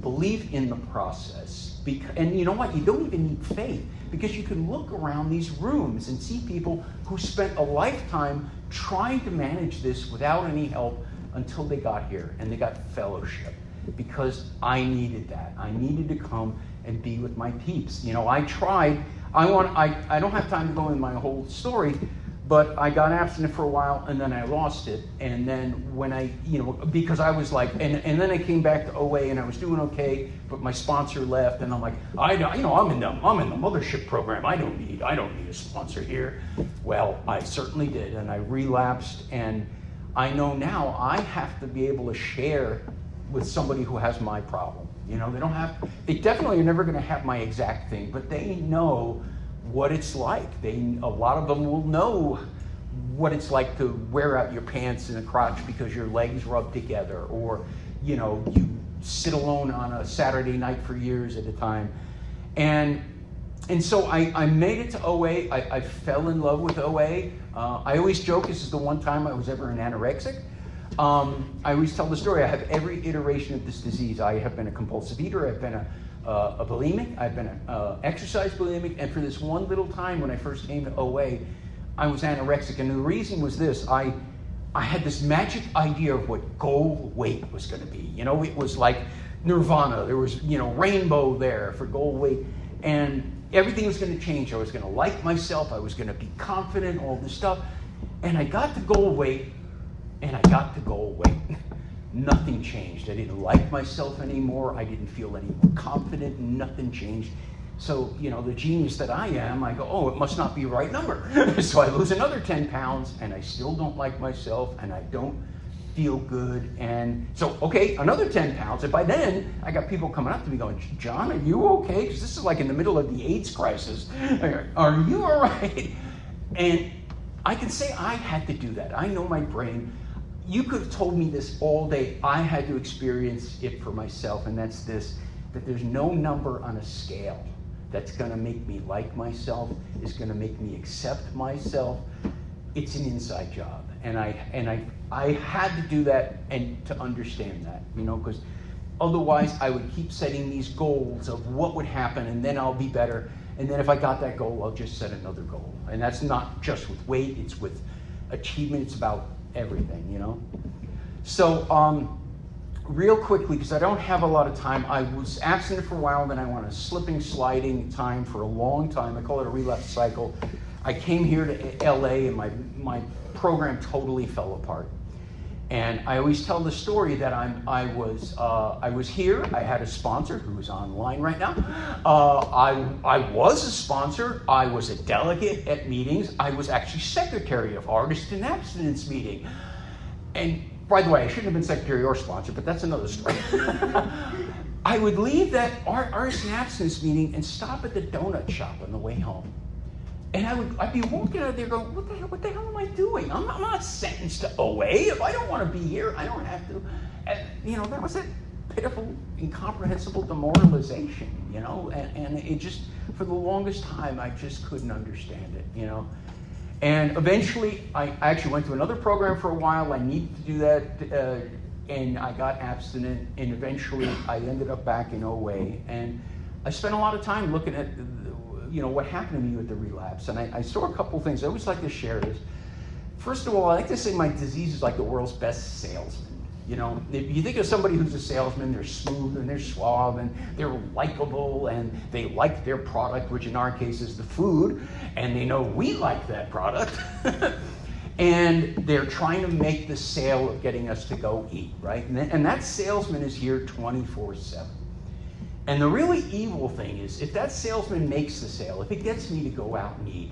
Believe 0.00 0.52
in 0.54 0.68
the 0.68 0.76
process. 0.76 1.80
And 2.16 2.38
you 2.38 2.44
know 2.44 2.52
what? 2.52 2.74
You 2.74 2.82
don't 2.82 3.06
even 3.06 3.28
need 3.28 3.46
faith 3.46 3.84
because 4.10 4.36
you 4.36 4.42
can 4.42 4.70
look 4.70 4.92
around 4.92 5.30
these 5.30 5.50
rooms 5.50 6.08
and 6.08 6.20
see 6.20 6.40
people 6.46 6.84
who 7.06 7.16
spent 7.16 7.56
a 7.58 7.62
lifetime 7.62 8.50
trying 8.70 9.20
to 9.20 9.30
manage 9.30 9.82
this 9.82 10.10
without 10.10 10.44
any 10.44 10.66
help 10.66 11.04
until 11.34 11.64
they 11.64 11.76
got 11.76 12.08
here 12.10 12.34
and 12.38 12.50
they 12.52 12.56
got 12.56 12.86
fellowship 12.90 13.54
because 13.96 14.50
I 14.62 14.84
needed 14.84 15.28
that. 15.28 15.54
I 15.58 15.70
needed 15.70 16.08
to 16.08 16.16
come 16.16 16.58
and 16.84 17.02
be 17.02 17.18
with 17.18 17.36
my 17.36 17.50
peeps. 17.52 18.04
You 18.04 18.12
know, 18.12 18.28
I 18.28 18.42
tried. 18.42 19.02
I 19.34 19.46
want. 19.50 19.76
I, 19.76 19.96
I 20.08 20.20
don't 20.20 20.32
have 20.32 20.48
time 20.48 20.68
to 20.68 20.74
go 20.74 20.88
in 20.88 20.98
my 20.98 21.14
whole 21.14 21.46
story, 21.48 21.94
but 22.48 22.78
I 22.78 22.88
got 22.88 23.12
abstinent 23.12 23.54
for 23.54 23.64
a 23.64 23.68
while 23.68 24.04
and 24.08 24.18
then 24.18 24.32
I 24.32 24.44
lost 24.44 24.88
it. 24.88 25.04
And 25.20 25.46
then 25.46 25.72
when 25.94 26.12
I, 26.12 26.32
you 26.46 26.58
know, 26.58 26.72
because 26.72 27.20
I 27.20 27.30
was 27.30 27.52
like, 27.52 27.72
and, 27.74 27.96
and 27.96 28.18
then 28.18 28.30
I 28.30 28.38
came 28.38 28.62
back 28.62 28.86
to 28.86 28.94
OA 28.94 29.24
and 29.24 29.38
I 29.38 29.44
was 29.44 29.58
doing 29.58 29.80
okay, 29.80 30.30
but 30.48 30.60
my 30.60 30.72
sponsor 30.72 31.20
left, 31.20 31.60
and 31.60 31.74
I'm 31.74 31.82
like, 31.82 31.94
I, 32.16 32.32
you 32.32 32.62
know, 32.62 32.74
I'm 32.74 32.90
in 32.90 33.00
the 33.00 33.08
I'm 33.08 33.40
in 33.40 33.50
the 33.50 33.56
mothership 33.56 34.06
program. 34.06 34.46
I 34.46 34.56
don't 34.56 34.80
need 34.80 35.02
I 35.02 35.14
don't 35.14 35.36
need 35.38 35.48
a 35.48 35.54
sponsor 35.54 36.00
here. 36.00 36.42
Well, 36.82 37.20
I 37.28 37.40
certainly 37.40 37.86
did, 37.86 38.14
and 38.14 38.30
I 38.30 38.36
relapsed, 38.36 39.24
and 39.30 39.66
I 40.16 40.30
know 40.30 40.56
now 40.56 40.96
I 40.98 41.20
have 41.20 41.60
to 41.60 41.66
be 41.66 41.86
able 41.86 42.06
to 42.06 42.14
share 42.14 42.82
with 43.30 43.46
somebody 43.46 43.82
who 43.82 43.98
has 43.98 44.22
my 44.22 44.40
problem 44.40 44.88
you 45.08 45.16
know, 45.16 45.32
they 45.32 45.40
don't 45.40 45.52
have, 45.52 45.76
they 46.06 46.14
definitely 46.14 46.60
are 46.60 46.64
never 46.64 46.84
going 46.84 46.94
to 46.94 47.00
have 47.00 47.24
my 47.24 47.38
exact 47.38 47.88
thing, 47.88 48.10
but 48.10 48.28
they 48.28 48.56
know 48.56 49.24
what 49.72 49.92
it's 49.92 50.14
like. 50.14 50.60
They, 50.62 50.96
a 51.02 51.08
lot 51.08 51.36
of 51.36 51.48
them 51.48 51.64
will 51.64 51.84
know 51.86 52.38
what 53.14 53.32
it's 53.32 53.50
like 53.50 53.76
to 53.78 53.88
wear 54.10 54.38
out 54.38 54.52
your 54.52 54.62
pants 54.62 55.10
in 55.10 55.16
a 55.16 55.22
crotch 55.22 55.64
because 55.66 55.94
your 55.94 56.06
legs 56.06 56.44
rub 56.44 56.72
together, 56.72 57.24
or, 57.24 57.64
you 58.02 58.16
know, 58.16 58.42
you 58.54 58.68
sit 59.00 59.32
alone 59.32 59.70
on 59.70 59.92
a 59.92 60.04
Saturday 60.04 60.56
night 60.56 60.82
for 60.84 60.96
years 60.96 61.36
at 61.36 61.46
a 61.46 61.52
time. 61.52 61.92
And 62.56 63.02
and 63.68 63.84
so 63.84 64.06
I, 64.06 64.32
I 64.34 64.46
made 64.46 64.78
it 64.78 64.90
to 64.92 65.04
OA. 65.04 65.48
I, 65.50 65.68
I 65.70 65.80
fell 65.80 66.30
in 66.30 66.40
love 66.40 66.60
with 66.60 66.78
OA. 66.78 67.30
Uh, 67.54 67.82
I 67.84 67.98
always 67.98 68.18
joke 68.20 68.46
this 68.46 68.62
is 68.62 68.70
the 68.70 68.78
one 68.78 68.98
time 68.98 69.26
I 69.26 69.32
was 69.34 69.50
ever 69.50 69.70
an 69.70 69.76
anorexic 69.76 70.40
um, 70.98 71.48
I 71.64 71.72
always 71.74 71.94
tell 71.94 72.06
the 72.06 72.16
story. 72.16 72.42
I 72.42 72.46
have 72.48 72.62
every 72.70 73.06
iteration 73.06 73.54
of 73.54 73.64
this 73.64 73.80
disease. 73.80 74.20
I 74.20 74.38
have 74.38 74.56
been 74.56 74.66
a 74.66 74.70
compulsive 74.70 75.20
eater. 75.20 75.46
I've 75.46 75.60
been 75.60 75.74
a, 75.74 75.86
uh, 76.26 76.56
a 76.58 76.66
bulimic. 76.66 77.18
I've 77.18 77.34
been 77.34 77.48
an 77.48 77.60
uh, 77.68 77.96
exercise 78.04 78.52
bulimic. 78.52 78.96
And 78.98 79.12
for 79.12 79.20
this 79.20 79.40
one 79.40 79.68
little 79.68 79.88
time 79.88 80.20
when 80.20 80.30
I 80.30 80.36
first 80.36 80.66
came 80.66 80.84
to 80.84 80.94
OA, 80.96 81.38
I 81.96 82.06
was 82.06 82.22
anorexic. 82.22 82.78
And 82.78 82.90
the 82.90 82.94
reason 82.94 83.40
was 83.40 83.58
this: 83.58 83.88
I 83.88 84.12
I 84.74 84.82
had 84.82 85.02
this 85.04 85.22
magic 85.22 85.62
idea 85.74 86.14
of 86.14 86.28
what 86.28 86.58
goal 86.58 87.12
weight 87.14 87.50
was 87.52 87.66
going 87.66 87.80
to 87.82 87.88
be. 87.88 88.12
You 88.14 88.24
know, 88.24 88.42
it 88.44 88.54
was 88.54 88.76
like 88.76 88.98
nirvana. 89.44 90.04
There 90.04 90.16
was 90.16 90.42
you 90.42 90.58
know 90.58 90.72
rainbow 90.72 91.36
there 91.36 91.72
for 91.72 91.86
goal 91.86 92.12
weight, 92.12 92.44
and 92.82 93.22
everything 93.52 93.86
was 93.86 93.98
going 93.98 94.16
to 94.16 94.24
change. 94.24 94.52
I 94.52 94.56
was 94.56 94.70
going 94.70 94.84
to 94.84 94.90
like 94.90 95.24
myself. 95.24 95.72
I 95.72 95.78
was 95.78 95.94
going 95.94 96.08
to 96.08 96.14
be 96.14 96.28
confident. 96.36 97.02
All 97.02 97.16
this 97.16 97.32
stuff. 97.32 97.58
And 98.22 98.36
I 98.36 98.44
got 98.44 98.74
to 98.74 98.80
goal 98.80 99.14
weight, 99.14 99.46
and 100.22 100.36
I 100.36 100.42
got 100.42 100.74
to 100.74 100.80
goal 100.80 101.16
away. 101.18 101.40
Nothing 102.12 102.62
changed. 102.62 103.10
I 103.10 103.14
didn't 103.14 103.40
like 103.40 103.70
myself 103.70 104.20
anymore. 104.20 104.76
I 104.76 104.84
didn't 104.84 105.08
feel 105.08 105.36
any 105.36 105.48
more 105.62 105.72
confident. 105.74 106.38
Nothing 106.38 106.90
changed. 106.90 107.30
So, 107.76 108.14
you 108.18 108.30
know, 108.30 108.42
the 108.42 108.54
genius 108.54 108.96
that 108.96 109.10
I 109.10 109.28
am, 109.28 109.62
I 109.62 109.72
go, 109.72 109.86
oh, 109.88 110.08
it 110.08 110.16
must 110.16 110.36
not 110.36 110.54
be 110.54 110.64
the 110.64 110.70
right 110.70 110.90
number. 110.90 111.30
so 111.62 111.80
I 111.80 111.88
lose 111.88 112.10
another 112.10 112.40
10 112.40 112.68
pounds 112.68 113.14
and 113.20 113.32
I 113.32 113.40
still 113.40 113.74
don't 113.74 113.96
like 113.96 114.18
myself 114.18 114.74
and 114.80 114.92
I 114.92 115.02
don't 115.02 115.40
feel 115.94 116.18
good. 116.18 116.70
And 116.78 117.26
so, 117.34 117.56
okay, 117.62 117.96
another 117.96 118.28
10 118.28 118.56
pounds. 118.56 118.84
And 118.84 118.92
by 118.92 119.04
then, 119.04 119.54
I 119.62 119.70
got 119.70 119.88
people 119.88 120.08
coming 120.08 120.32
up 120.32 120.42
to 120.44 120.50
me 120.50 120.56
going, 120.56 120.80
John, 120.98 121.30
are 121.30 121.38
you 121.38 121.66
okay? 121.68 122.02
Because 122.02 122.20
this 122.20 122.36
is 122.36 122.44
like 122.44 122.58
in 122.58 122.68
the 122.68 122.74
middle 122.74 122.98
of 122.98 123.14
the 123.14 123.24
AIDS 123.24 123.50
crisis. 123.50 124.08
Are 124.76 125.04
you 125.08 125.24
all 125.24 125.40
right? 125.40 125.90
And 126.56 126.90
I 127.44 127.54
can 127.54 127.68
say 127.68 127.92
I 127.92 128.14
had 128.14 128.46
to 128.46 128.54
do 128.54 128.70
that. 128.74 128.96
I 128.96 129.06
know 129.06 129.26
my 129.26 129.40
brain 129.40 129.92
you 130.48 130.62
could 130.62 130.80
have 130.80 130.90
told 130.90 131.16
me 131.16 131.28
this 131.28 131.58
all 131.60 131.88
day. 131.88 132.16
I 132.24 132.40
had 132.40 132.66
to 132.68 132.76
experience 132.76 133.62
it 133.62 133.82
for 133.82 133.90
myself, 133.90 134.46
and 134.46 134.56
that's 134.56 134.82
this 134.82 135.14
that 135.52 135.64
there's 135.66 135.84
no 135.84 136.12
number 136.12 136.62
on 136.62 136.76
a 136.76 136.84
scale 136.84 137.42
that's 137.90 138.12
going 138.12 138.30
to 138.30 138.36
make 138.36 138.66
me 138.66 138.80
like 138.86 139.14
myself, 139.16 139.70
is 140.02 140.12
going 140.12 140.28
to 140.28 140.34
make 140.34 140.58
me 140.60 140.74
accept 140.74 141.34
myself. 141.34 141.98
It's 142.74 142.96
an 142.96 143.06
inside 143.06 143.52
job. 143.52 143.88
And 144.02 144.18
I 144.18 144.36
and 144.52 144.70
I 144.70 144.84
I 145.10 145.32
had 145.32 145.74
to 145.80 145.88
do 145.88 146.04
that 146.04 146.38
and 146.50 146.84
to 146.86 146.98
understand 146.98 147.64
that, 147.66 147.82
you 147.96 148.02
know, 148.02 148.16
because 148.16 148.40
otherwise 149.00 149.54
I 149.60 149.70
would 149.70 149.90
keep 149.94 150.12
setting 150.12 150.50
these 150.50 150.68
goals 150.70 151.28
of 151.28 151.46
what 151.48 151.74
would 151.74 151.86
happen 151.86 152.26
and 152.26 152.44
then 152.44 152.58
I'll 152.58 152.74
be 152.74 152.88
better. 152.88 153.30
And 153.58 153.68
then 153.68 153.80
if 153.80 153.88
I 153.88 153.96
got 153.96 154.20
that 154.20 154.36
goal, 154.36 154.62
I'll 154.62 154.70
just 154.70 154.98
set 154.98 155.10
another 155.10 155.42
goal. 155.42 155.74
And 155.90 156.00
that's 156.00 156.22
not 156.22 156.62
just 156.62 156.88
with 156.88 157.06
weight, 157.08 157.38
it's 157.38 157.60
with 157.60 157.82
achievement, 158.30 158.84
it's 158.84 158.94
about 158.94 159.30
everything, 159.54 160.10
you 160.10 160.18
know? 160.18 160.40
So, 161.24 161.70
um, 161.70 162.18
real 162.88 163.16
quickly, 163.16 163.56
because 163.56 163.72
I 163.72 163.78
don't 163.78 164.00
have 164.00 164.22
a 164.22 164.26
lot 164.26 164.46
of 164.46 164.56
time, 164.56 164.86
I 164.86 165.02
was 165.02 165.38
absent 165.42 165.84
for 165.86 165.94
a 165.94 165.98
while, 165.98 166.26
then 166.26 166.38
I 166.38 166.44
went 166.44 166.66
a 166.66 166.72
slipping, 166.72 167.20
sliding 167.20 167.90
time 167.90 168.24
for 168.24 168.42
a 168.42 168.46
long 168.46 168.88
time. 168.88 169.16
I 169.16 169.22
call 169.22 169.40
it 169.40 169.46
a 169.46 169.50
relapse 169.50 169.86
cycle. 169.86 170.34
I 170.84 170.92
came 170.92 171.24
here 171.24 171.44
to 171.44 171.92
LA 171.92 172.28
and 172.28 172.34
my, 172.34 172.50
my 172.76 173.02
program 173.34 173.78
totally 173.80 174.26
fell 174.26 174.54
apart. 174.54 174.88
And 175.70 176.00
I 176.06 176.16
always 176.16 176.46
tell 176.46 176.60
the 176.60 176.72
story 176.72 177.14
that 177.16 177.34
I'm, 177.34 177.62
I, 177.68 177.86
was, 177.86 178.34
uh, 178.38 178.78
I 178.80 178.88
was 178.88 179.06
here. 179.06 179.46
I 179.52 179.60
had 179.60 179.82
a 179.82 179.86
sponsor 179.86 180.38
who's 180.38 180.70
online 180.70 181.20
right 181.20 181.38
now. 181.38 181.54
Uh, 182.06 182.38
I, 182.38 182.88
I 183.04 183.30
was 183.32 183.66
a 183.66 183.70
sponsor. 183.70 184.42
I 184.48 184.66
was 184.66 184.88
a 184.88 184.96
delegate 185.02 185.68
at 185.68 185.88
meetings. 185.88 186.34
I 186.40 186.50
was 186.50 186.70
actually 186.70 187.00
secretary 187.00 187.74
of 187.74 187.88
Artist 187.90 188.32
in 188.32 188.44
Abstinence 188.44 189.10
meeting. 189.10 189.46
And 190.34 190.62
by 190.88 191.02
the 191.02 191.10
way, 191.10 191.24
I 191.24 191.28
shouldn't 191.28 191.44
have 191.44 191.52
been 191.52 191.62
secretary 191.62 192.02
or 192.02 192.14
sponsor, 192.14 192.52
but 192.52 192.64
that's 192.64 192.84
another 192.84 193.08
story. 193.08 193.36
I 194.86 194.96
would 194.98 195.18
leave 195.18 195.50
that 195.50 195.72
Artist 195.86 196.46
in 196.46 196.50
Abstinence 196.52 197.02
meeting 197.02 197.34
and 197.34 197.44
stop 197.44 197.84
at 197.84 197.92
the 197.92 198.00
donut 198.00 198.48
shop 198.48 198.76
on 198.82 198.90
the 198.90 198.96
way 198.96 199.20
home. 199.20 199.52
And 200.34 200.46
I 200.46 200.54
would, 200.54 200.76
I'd 200.78 200.92
be 200.92 201.00
walking 201.02 201.40
out 201.40 201.56
there 201.56 201.66
going, 201.66 201.94
what 201.94 202.08
the 202.08 202.14
hell, 202.16 202.28
what 202.28 202.42
the 202.42 202.50
hell 202.50 202.68
am 202.68 202.76
I 202.76 202.86
doing? 202.86 203.32
I'm 203.32 203.46
not, 203.46 203.56
I'm 203.56 203.62
not 203.62 203.82
sentenced 203.82 204.42
to 204.42 204.52
OA. 204.58 204.86
If 204.86 205.22
I 205.22 205.32
don't 205.32 205.48
want 205.48 205.70
to 205.70 205.78
be 205.78 205.84
here, 205.84 206.14
I 206.18 206.26
don't 206.26 206.44
have 206.44 206.66
to. 206.68 206.82
And, 207.26 207.38
you 207.64 207.76
know, 207.76 207.84
that 207.86 208.02
was 208.02 208.16
a 208.16 208.24
pitiful, 208.74 209.14
incomprehensible 209.40 210.22
demoralization, 210.22 211.30
you 211.52 211.60
know? 211.60 211.90
And, 211.94 212.14
and 212.16 212.38
it 212.38 212.58
just, 212.58 212.82
for 213.16 213.24
the 213.24 213.32
longest 213.32 213.84
time, 213.84 214.20
I 214.20 214.28
just 214.30 214.66
couldn't 214.66 214.90
understand 214.90 215.56
it, 215.56 215.64
you 215.74 215.86
know? 215.86 216.06
And 216.82 217.16
eventually, 217.16 217.82
I 217.94 218.12
actually 218.20 218.52
went 218.52 218.66
to 218.66 218.74
another 218.74 218.96
program 218.96 219.40
for 219.40 219.50
a 219.50 219.54
while. 219.54 219.92
I 219.92 219.98
needed 219.98 220.36
to 220.36 220.42
do 220.42 220.58
that, 220.58 220.82
uh, 221.12 221.92
and 221.92 222.18
I 222.18 222.32
got 222.32 222.60
abstinent. 222.60 223.26
And 223.38 223.52
eventually, 223.52 224.10
I 224.28 224.36
ended 224.36 224.70
up 224.70 224.84
back 224.84 225.12
in 225.12 225.24
OA. 225.24 225.72
And 225.88 226.20
I 226.64 226.70
spent 226.70 226.94
a 226.94 226.98
lot 226.98 227.14
of 227.14 227.22
time 227.22 227.50
looking 227.52 227.74
at 227.74 227.88
you 228.70 228.82
know, 228.82 228.88
what 228.88 229.06
happened 229.06 229.42
to 229.42 229.48
me 229.48 229.56
with 229.56 229.68
the 229.68 229.74
relapse. 229.74 230.28
And 230.28 230.38
I, 230.38 230.50
I 230.54 230.62
saw 230.62 230.90
a 230.90 230.94
couple 230.94 231.18
things. 231.20 231.42
I 231.42 231.46
always 231.46 231.66
like 231.66 231.80
to 231.80 231.88
share 231.88 232.20
this. 232.20 232.38
First 233.18 233.46
of 233.46 233.54
all, 233.54 233.68
I 233.68 233.76
like 233.76 233.88
to 233.88 233.96
say 233.96 234.14
my 234.14 234.28
disease 234.28 234.74
is 234.74 234.82
like 234.82 234.96
the 234.96 235.02
world's 235.02 235.32
best 235.32 235.80
salesman. 235.80 236.28
You 236.68 236.76
know, 236.76 237.02
if 237.12 237.34
you 237.34 237.42
think 237.42 237.56
of 237.56 237.64
somebody 237.64 237.96
who's 237.96 238.12
a 238.14 238.20
salesman, 238.20 238.72
they're 238.72 238.84
smooth 238.84 239.38
and 239.38 239.48
they're 239.48 239.58
suave 239.58 240.18
and 240.18 240.34
they're 240.56 240.78
likable 240.94 241.68
and 241.68 241.90
they 242.12 242.26
like 242.26 242.62
their 242.62 242.76
product, 242.76 243.30
which 243.30 243.46
in 243.46 243.56
our 243.56 243.72
case 243.72 244.02
is 244.02 244.18
the 244.18 244.22
food, 244.22 244.86
and 245.16 245.34
they 245.34 245.46
know 245.46 245.62
we 245.62 245.94
like 245.94 246.26
that 246.28 246.50
product. 246.50 246.92
and 248.18 248.76
they're 248.86 249.06
trying 249.06 249.40
to 249.40 249.48
make 249.48 249.88
the 249.88 249.96
sale 249.96 250.50
of 250.50 250.62
getting 250.62 250.90
us 250.90 251.06
to 251.08 251.16
go 251.16 251.48
eat, 251.50 251.70
right? 251.80 252.04
And, 252.06 252.44
that 252.44 252.62
salesman 252.62 253.22
is 253.22 253.34
here 253.34 253.64
24 253.64 254.34
7. 254.34 254.66
And 255.68 255.82
the 255.82 255.86
really 255.86 256.20
evil 256.32 256.66
thing 256.70 256.96
is, 256.96 257.20
if 257.20 257.34
that 257.34 257.52
salesman 257.52 258.08
makes 258.08 258.40
the 258.40 258.48
sale, 258.48 258.80
if 258.80 258.90
it 258.90 259.04
gets 259.04 259.30
me 259.30 259.42
to 259.44 259.50
go 259.50 259.76
out 259.76 259.98
and 259.98 260.08
eat, 260.08 260.30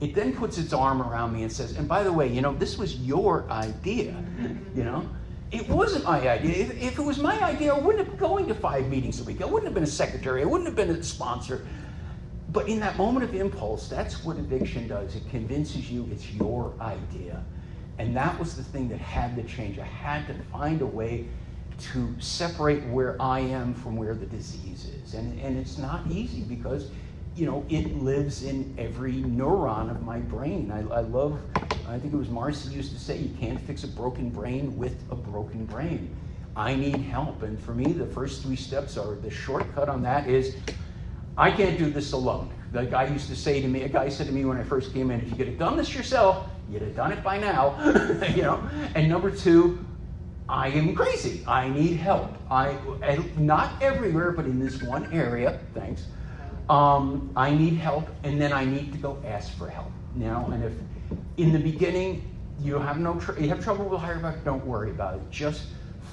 it 0.00 0.14
then 0.14 0.34
puts 0.34 0.56
its 0.56 0.72
arm 0.72 1.02
around 1.02 1.34
me 1.34 1.42
and 1.42 1.52
says, 1.52 1.76
and 1.76 1.86
by 1.86 2.02
the 2.02 2.10
way, 2.10 2.26
you 2.26 2.40
know, 2.40 2.54
this 2.54 2.78
was 2.78 2.96
your 3.00 3.44
idea, 3.50 4.16
you 4.74 4.82
know? 4.82 5.06
It 5.52 5.68
wasn't 5.68 6.04
my 6.04 6.26
idea. 6.26 6.64
If, 6.64 6.82
if, 6.82 6.98
it 6.98 7.02
was 7.02 7.18
my 7.18 7.38
idea, 7.42 7.74
I 7.74 7.78
wouldn't 7.78 7.98
have 7.98 8.08
been 8.08 8.26
going 8.28 8.48
to 8.48 8.54
five 8.54 8.88
meetings 8.88 9.20
a 9.20 9.24
week. 9.24 9.42
I 9.42 9.44
wouldn't 9.44 9.64
have 9.64 9.74
been 9.74 9.82
a 9.82 9.86
secretary. 9.86 10.40
I 10.40 10.46
wouldn't 10.46 10.66
have 10.66 10.76
been 10.76 10.96
a 10.96 11.02
sponsor. 11.02 11.66
But 12.50 12.66
in 12.66 12.80
that 12.80 12.96
moment 12.96 13.24
of 13.24 13.34
impulse, 13.34 13.86
that's 13.86 14.24
what 14.24 14.38
addiction 14.38 14.88
does. 14.88 15.14
It 15.14 15.28
convinces 15.28 15.90
you 15.90 16.08
it's 16.10 16.32
your 16.32 16.72
idea. 16.80 17.44
And 17.98 18.16
that 18.16 18.38
was 18.38 18.56
the 18.56 18.62
thing 18.62 18.88
that 18.88 18.98
had 18.98 19.36
to 19.36 19.42
change. 19.42 19.78
I 19.78 19.84
had 19.84 20.26
to 20.28 20.34
find 20.50 20.80
a 20.80 20.86
way 20.86 21.26
to 21.80 22.14
separate 22.18 22.84
where 22.84 23.20
I 23.20 23.40
am 23.40 23.74
from 23.74 23.96
where 23.96 24.14
the 24.14 24.26
disease 24.26 24.90
is. 25.02 25.14
And, 25.14 25.40
and 25.40 25.56
it's 25.56 25.78
not 25.78 26.06
easy 26.08 26.42
because 26.42 26.90
you 27.36 27.46
know, 27.46 27.64
it 27.68 28.02
lives 28.02 28.42
in 28.42 28.74
every 28.76 29.14
neuron 29.14 29.90
of 29.90 30.02
my 30.02 30.18
brain. 30.18 30.70
I, 30.70 30.80
I 30.94 31.00
love, 31.00 31.38
I 31.88 31.98
think 31.98 32.12
it 32.12 32.16
was 32.16 32.28
Marcy 32.28 32.74
used 32.74 32.92
to 32.92 32.98
say, 32.98 33.18
you 33.18 33.34
can't 33.38 33.60
fix 33.60 33.84
a 33.84 33.88
broken 33.88 34.30
brain 34.30 34.76
with 34.76 35.02
a 35.10 35.14
broken 35.14 35.64
brain. 35.64 36.14
I 36.56 36.74
need 36.74 36.96
help. 36.96 37.42
And 37.42 37.58
for 37.58 37.72
me, 37.72 37.92
the 37.92 38.06
first 38.06 38.42
three 38.42 38.56
steps 38.56 38.96
are 38.96 39.14
the 39.14 39.30
shortcut 39.30 39.88
on 39.88 40.02
that 40.02 40.28
is 40.28 40.56
I 41.38 41.50
can't 41.50 41.78
do 41.78 41.88
this 41.90 42.12
alone. 42.12 42.50
The 42.72 42.84
guy 42.84 43.06
used 43.06 43.28
to 43.28 43.36
say 43.36 43.60
to 43.62 43.68
me, 43.68 43.82
a 43.82 43.88
guy 43.88 44.08
said 44.08 44.26
to 44.26 44.32
me 44.32 44.44
when 44.44 44.58
I 44.58 44.62
first 44.62 44.92
came 44.92 45.10
in, 45.10 45.20
if 45.20 45.30
you 45.30 45.36
could 45.36 45.48
have 45.48 45.58
done 45.58 45.76
this 45.76 45.94
yourself, 45.94 46.48
you'd 46.68 46.82
have 46.82 46.94
done 46.94 47.12
it 47.12 47.22
by 47.22 47.38
now. 47.38 47.76
you 48.34 48.42
know? 48.42 48.68
And 48.94 49.08
number 49.08 49.30
two, 49.30 49.84
I 50.50 50.68
am 50.68 50.94
crazy. 50.94 51.44
I 51.46 51.68
need 51.68 51.96
help. 51.96 52.36
I 52.50 52.76
not 53.36 53.70
everywhere, 53.80 54.32
but 54.32 54.44
in 54.44 54.58
this 54.58 54.82
one 54.82 55.10
area, 55.12 55.60
thanks 55.74 56.06
um, 56.70 57.32
I 57.34 57.50
need 57.50 57.74
help, 57.74 58.08
and 58.22 58.40
then 58.40 58.52
I 58.52 58.64
need 58.64 58.92
to 58.92 58.98
go 58.98 59.18
ask 59.26 59.52
for 59.58 59.68
help. 59.68 59.90
Now, 60.14 60.48
and 60.52 60.62
if 60.62 60.72
in 61.36 61.52
the 61.52 61.58
beginning 61.58 62.24
you 62.60 62.78
have 62.78 62.98
no 62.98 63.18
tr- 63.18 63.38
you 63.40 63.48
have 63.48 63.62
trouble 63.62 63.86
with 63.86 64.00
higher 64.00 64.20
back, 64.20 64.44
don't 64.44 64.64
worry 64.64 64.90
about 64.90 65.16
it. 65.16 65.30
Just 65.32 65.64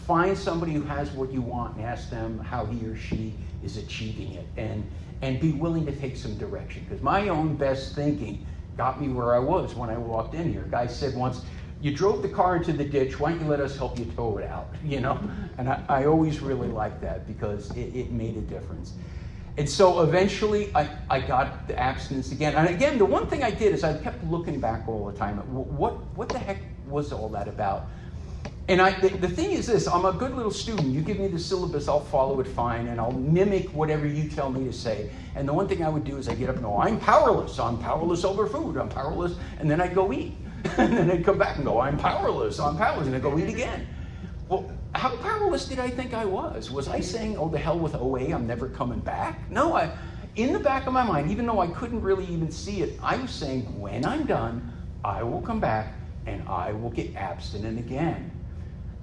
find 0.08 0.36
somebody 0.36 0.74
who 0.74 0.82
has 0.82 1.12
what 1.12 1.32
you 1.32 1.42
want 1.42 1.78
and 1.78 1.86
ask 1.86 2.10
them 2.10 2.40
how 2.40 2.66
he 2.66 2.86
or 2.88 2.98
she 2.98 3.36
is 3.64 3.78
achieving 3.78 4.34
it, 4.34 4.48
and 4.58 4.84
and 5.22 5.40
be 5.40 5.52
willing 5.52 5.86
to 5.86 5.92
take 5.92 6.18
some 6.18 6.36
direction. 6.40 6.84
Because 6.90 7.04
my 7.04 7.28
own 7.28 7.56
best 7.56 7.94
thinking 7.94 8.44
got 8.76 9.00
me 9.00 9.10
where 9.10 9.36
I 9.36 9.40
was 9.40 9.76
when 9.76 9.92
I 9.92 9.98
walked 9.98 10.34
in 10.34 10.52
here. 10.52 10.64
A 10.64 10.70
guy 10.70 10.88
said 10.88 11.16
once, 11.16 11.42
"You 11.82 11.92
drove 11.92 12.22
the 12.22 12.30
car 12.30 12.56
into 12.56 12.74
the 12.74 12.86
ditch. 12.86 13.20
Why 13.20 13.32
don't 13.32 13.42
you 13.42 13.48
let 13.48 13.60
us 13.60 13.78
help 13.78 13.98
you 14.00 14.06
tow 14.06 14.38
it 14.38 14.48
out?" 14.48 14.74
You 14.84 15.00
know, 15.02 15.20
and 15.58 15.70
I, 15.70 15.84
I 15.90 16.06
always 16.06 16.40
really 16.40 16.70
liked 16.70 17.02
that 17.02 17.28
because 17.28 17.72
it, 17.76 17.96
it 17.96 18.12
made 18.12 18.38
a 18.38 18.42
difference. 18.42 18.94
And 19.58 19.68
so 19.68 20.02
eventually 20.02 20.72
I, 20.76 20.88
I 21.10 21.20
got 21.20 21.68
the 21.68 21.78
abstinence 21.80 22.32
again. 22.32 22.54
And 22.56 22.70
again, 22.70 23.00
the 23.00 23.06
one 23.06 23.26
thing 23.26 23.44
I 23.44 23.50
did 23.50 23.74
is 23.74 23.84
I 23.84 23.98
kept 23.98 24.24
looking 24.24 24.60
back 24.60 24.88
all 24.88 25.08
the 25.08 25.18
time. 25.18 25.38
What, 25.38 25.94
what 26.16 26.30
the 26.30 26.38
heck 26.38 26.60
was 26.88 27.12
all 27.12 27.28
that 27.30 27.48
about? 27.48 27.90
And 28.70 28.82
I, 28.82 29.00
the, 29.00 29.10
the 29.10 29.30
thing 29.30 29.52
is 29.52 29.66
this 29.66 29.88
I'm 29.88 30.06
a 30.06 30.12
good 30.12 30.36
little 30.36 30.52
student. 30.52 30.90
You 30.90 31.02
give 31.02 31.20
me 31.20 31.28
the 31.28 31.40
syllabus, 31.40 31.88
I'll 31.88 32.02
follow 32.02 32.40
it 32.42 32.48
fine, 32.48 32.88
and 32.88 33.00
I'll 33.00 33.14
mimic 33.14 33.70
whatever 33.70 34.06
you 34.06 34.30
tell 34.30 34.52
me 34.52 34.66
to 34.66 34.74
say. 34.74 35.10
And 35.36 35.48
the 35.48 35.54
one 35.54 35.68
thing 35.68 35.84
I 35.84 35.90
would 35.90 36.04
do 36.04 36.18
is 36.18 36.28
I 36.28 36.36
get 36.36 36.50
up 36.50 36.56
and 36.56 36.66
go, 36.66 36.78
I'm 36.78 37.00
powerless. 37.00 37.58
I'm 37.60 37.80
powerless 37.80 38.26
over 38.26 38.46
food. 38.46 38.78
I'm 38.78 38.90
powerless. 38.90 39.36
And 39.60 39.72
then 39.72 39.82
I'd 39.82 39.96
go 39.96 40.12
eat. 40.12 40.36
and 40.78 40.98
then 40.98 41.08
they'd 41.08 41.24
come 41.24 41.38
back 41.38 41.58
and 41.58 41.66
go, 41.66 41.80
I'm 41.80 41.98
powerless. 41.98 42.60
I'm 42.60 42.78
powerless. 42.78 43.06
And 43.06 43.16
they'd 43.16 43.22
go 43.22 43.38
eat 43.38 43.50
again. 43.50 43.88
Well, 44.48 44.72
how 44.96 45.16
powerless 45.18 45.68
did 45.68 45.80
I 45.80 45.90
think 45.90 46.14
I 46.14 46.26
was? 46.26 46.72
Was 46.72 46.88
I 46.88 47.00
saying, 47.02 47.38
oh, 47.38 47.50
the 47.50 47.58
hell 47.58 47.78
with 47.78 47.96
OA, 47.96 48.34
I'm 48.34 48.48
never 48.48 48.70
coming 48.70 49.00
back? 49.00 49.50
No, 49.52 49.76
I, 49.76 49.92
in 50.36 50.54
the 50.54 50.60
back 50.60 50.88
of 50.88 50.94
my 50.94 51.04
mind, 51.04 51.30
even 51.30 51.46
though 51.46 51.60
I 51.60 51.68
couldn't 51.68 52.02
really 52.02 52.26
even 52.26 52.52
see 52.52 52.82
it, 52.82 53.00
I 53.04 53.18
was 53.18 53.32
saying, 53.32 53.80
when 53.80 54.06
I'm 54.06 54.26
done, 54.26 54.74
I 55.04 55.24
will 55.24 55.42
come 55.42 55.60
back 55.60 55.94
and 56.26 56.48
I 56.48 56.72
will 56.72 56.90
get 56.90 57.16
abstinent 57.16 57.78
again. 57.78 58.32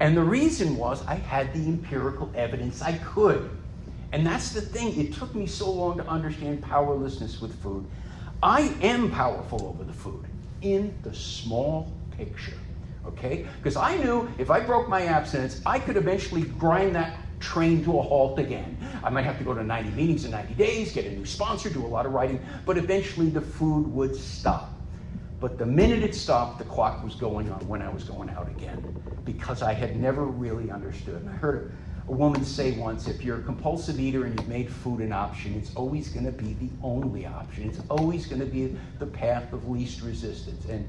And 0.00 0.16
the 0.16 0.22
reason 0.22 0.76
was 0.76 1.06
I 1.06 1.14
had 1.14 1.52
the 1.54 1.66
empirical 1.66 2.30
evidence 2.34 2.82
I 2.82 2.98
could. 2.98 3.50
And 4.12 4.26
that's 4.26 4.52
the 4.52 4.60
thing, 4.60 4.98
it 4.98 5.12
took 5.12 5.34
me 5.34 5.46
so 5.46 5.70
long 5.70 5.96
to 5.98 6.06
understand 6.06 6.62
powerlessness 6.62 7.40
with 7.40 7.54
food. 7.62 7.86
I 8.42 8.74
am 8.82 9.10
powerful 9.10 9.66
over 9.66 9.84
the 9.84 9.92
food 9.92 10.26
in 10.64 10.94
the 11.02 11.14
small 11.14 11.92
picture 12.16 12.58
okay? 13.06 13.46
Because 13.58 13.76
I 13.76 13.96
knew 13.96 14.28
if 14.38 14.50
I 14.50 14.60
broke 14.60 14.88
my 14.88 15.02
abstinence, 15.02 15.60
I 15.66 15.78
could 15.78 15.96
eventually 15.96 16.42
grind 16.42 16.94
that 16.94 17.18
train 17.40 17.84
to 17.84 17.98
a 17.98 18.02
halt 18.02 18.38
again. 18.38 18.78
I 19.02 19.10
might 19.10 19.24
have 19.24 19.36
to 19.38 19.44
go 19.44 19.52
to 19.54 19.62
90 19.62 19.90
meetings 19.90 20.24
in 20.24 20.30
90 20.30 20.54
days, 20.54 20.92
get 20.92 21.04
a 21.04 21.10
new 21.10 21.26
sponsor, 21.26 21.68
do 21.68 21.84
a 21.84 21.86
lot 21.86 22.06
of 22.06 22.12
writing, 22.12 22.40
but 22.64 22.78
eventually 22.78 23.28
the 23.28 23.40
food 23.40 23.86
would 23.92 24.16
stop. 24.16 24.80
But 25.40 25.58
the 25.58 25.66
minute 25.66 26.02
it 26.02 26.14
stopped, 26.14 26.58
the 26.58 26.64
clock 26.64 27.04
was 27.04 27.14
going 27.16 27.50
on 27.50 27.66
when 27.68 27.82
I 27.82 27.90
was 27.90 28.04
going 28.04 28.30
out 28.30 28.48
again 28.48 28.82
because 29.26 29.62
I 29.62 29.74
had 29.74 30.00
never 30.00 30.24
really 30.24 30.70
understood. 30.70 31.20
And 31.20 31.28
I 31.28 31.34
heard 31.34 31.72
a 32.08 32.12
woman 32.12 32.44
say 32.44 32.72
once 32.72 33.08
if 33.08 33.24
you're 33.24 33.38
a 33.38 33.42
compulsive 33.42 33.98
eater 33.98 34.24
and 34.24 34.38
you've 34.38 34.48
made 34.48 34.70
food 34.70 35.00
an 35.00 35.12
option, 35.12 35.54
it's 35.54 35.74
always 35.74 36.08
going 36.10 36.26
to 36.26 36.32
be 36.32 36.52
the 36.54 36.70
only 36.82 37.26
option. 37.26 37.64
It's 37.68 37.80
always 37.88 38.26
going 38.26 38.40
to 38.40 38.46
be 38.46 38.76
the 38.98 39.06
path 39.06 39.52
of 39.52 39.68
least 39.68 40.02
resistance. 40.02 40.66
And 40.66 40.86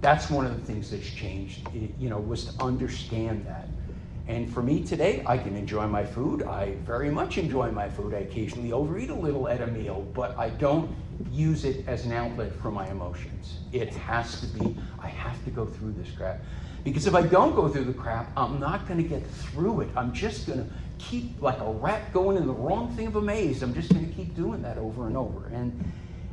that's 0.00 0.30
one 0.30 0.46
of 0.46 0.54
the 0.54 0.72
things 0.72 0.90
that's 0.90 1.08
changed, 1.08 1.66
eh, 1.74 1.88
you 1.98 2.08
know, 2.08 2.18
was 2.18 2.46
to 2.46 2.62
understand 2.62 3.44
that. 3.46 3.68
And 4.28 4.52
for 4.52 4.62
me 4.62 4.84
today, 4.84 5.22
I 5.26 5.36
can 5.36 5.56
enjoy 5.56 5.86
my 5.88 6.04
food. 6.04 6.44
I 6.44 6.74
very 6.86 7.10
much 7.10 7.38
enjoy 7.38 7.72
my 7.72 7.88
food. 7.88 8.14
I 8.14 8.18
occasionally 8.18 8.72
overeat 8.72 9.10
a 9.10 9.14
little 9.14 9.48
at 9.48 9.60
a 9.60 9.66
meal, 9.66 10.06
but 10.14 10.38
I 10.38 10.50
don't 10.50 10.94
use 11.32 11.64
it 11.64 11.84
as 11.88 12.04
an 12.04 12.12
outlet 12.12 12.52
for 12.52 12.70
my 12.70 12.88
emotions. 12.88 13.58
It 13.72 13.94
has 13.94 14.40
to 14.40 14.46
be, 14.46 14.76
I 15.00 15.08
have 15.08 15.42
to 15.44 15.50
go 15.50 15.66
through 15.66 15.92
this 15.92 16.10
crap. 16.12 16.44
Because 16.84 17.06
if 17.06 17.14
I 17.14 17.22
don't 17.22 17.54
go 17.54 17.68
through 17.68 17.84
the 17.84 17.92
crap, 17.92 18.30
I'm 18.36 18.58
not 18.58 18.88
going 18.88 19.00
to 19.02 19.08
get 19.08 19.24
through 19.26 19.82
it. 19.82 19.88
I'm 19.96 20.12
just 20.12 20.46
going 20.46 20.58
to 20.58 20.70
keep 20.98 21.40
like 21.40 21.60
a 21.60 21.70
rat 21.70 22.12
going 22.12 22.36
in 22.36 22.46
the 22.46 22.52
wrong 22.52 22.94
thing 22.96 23.06
of 23.06 23.16
a 23.16 23.22
maze. 23.22 23.62
I'm 23.62 23.74
just 23.74 23.92
going 23.92 24.06
to 24.06 24.12
keep 24.12 24.34
doing 24.34 24.62
that 24.62 24.78
over 24.78 25.06
and 25.06 25.16
over. 25.16 25.46
And 25.48 25.92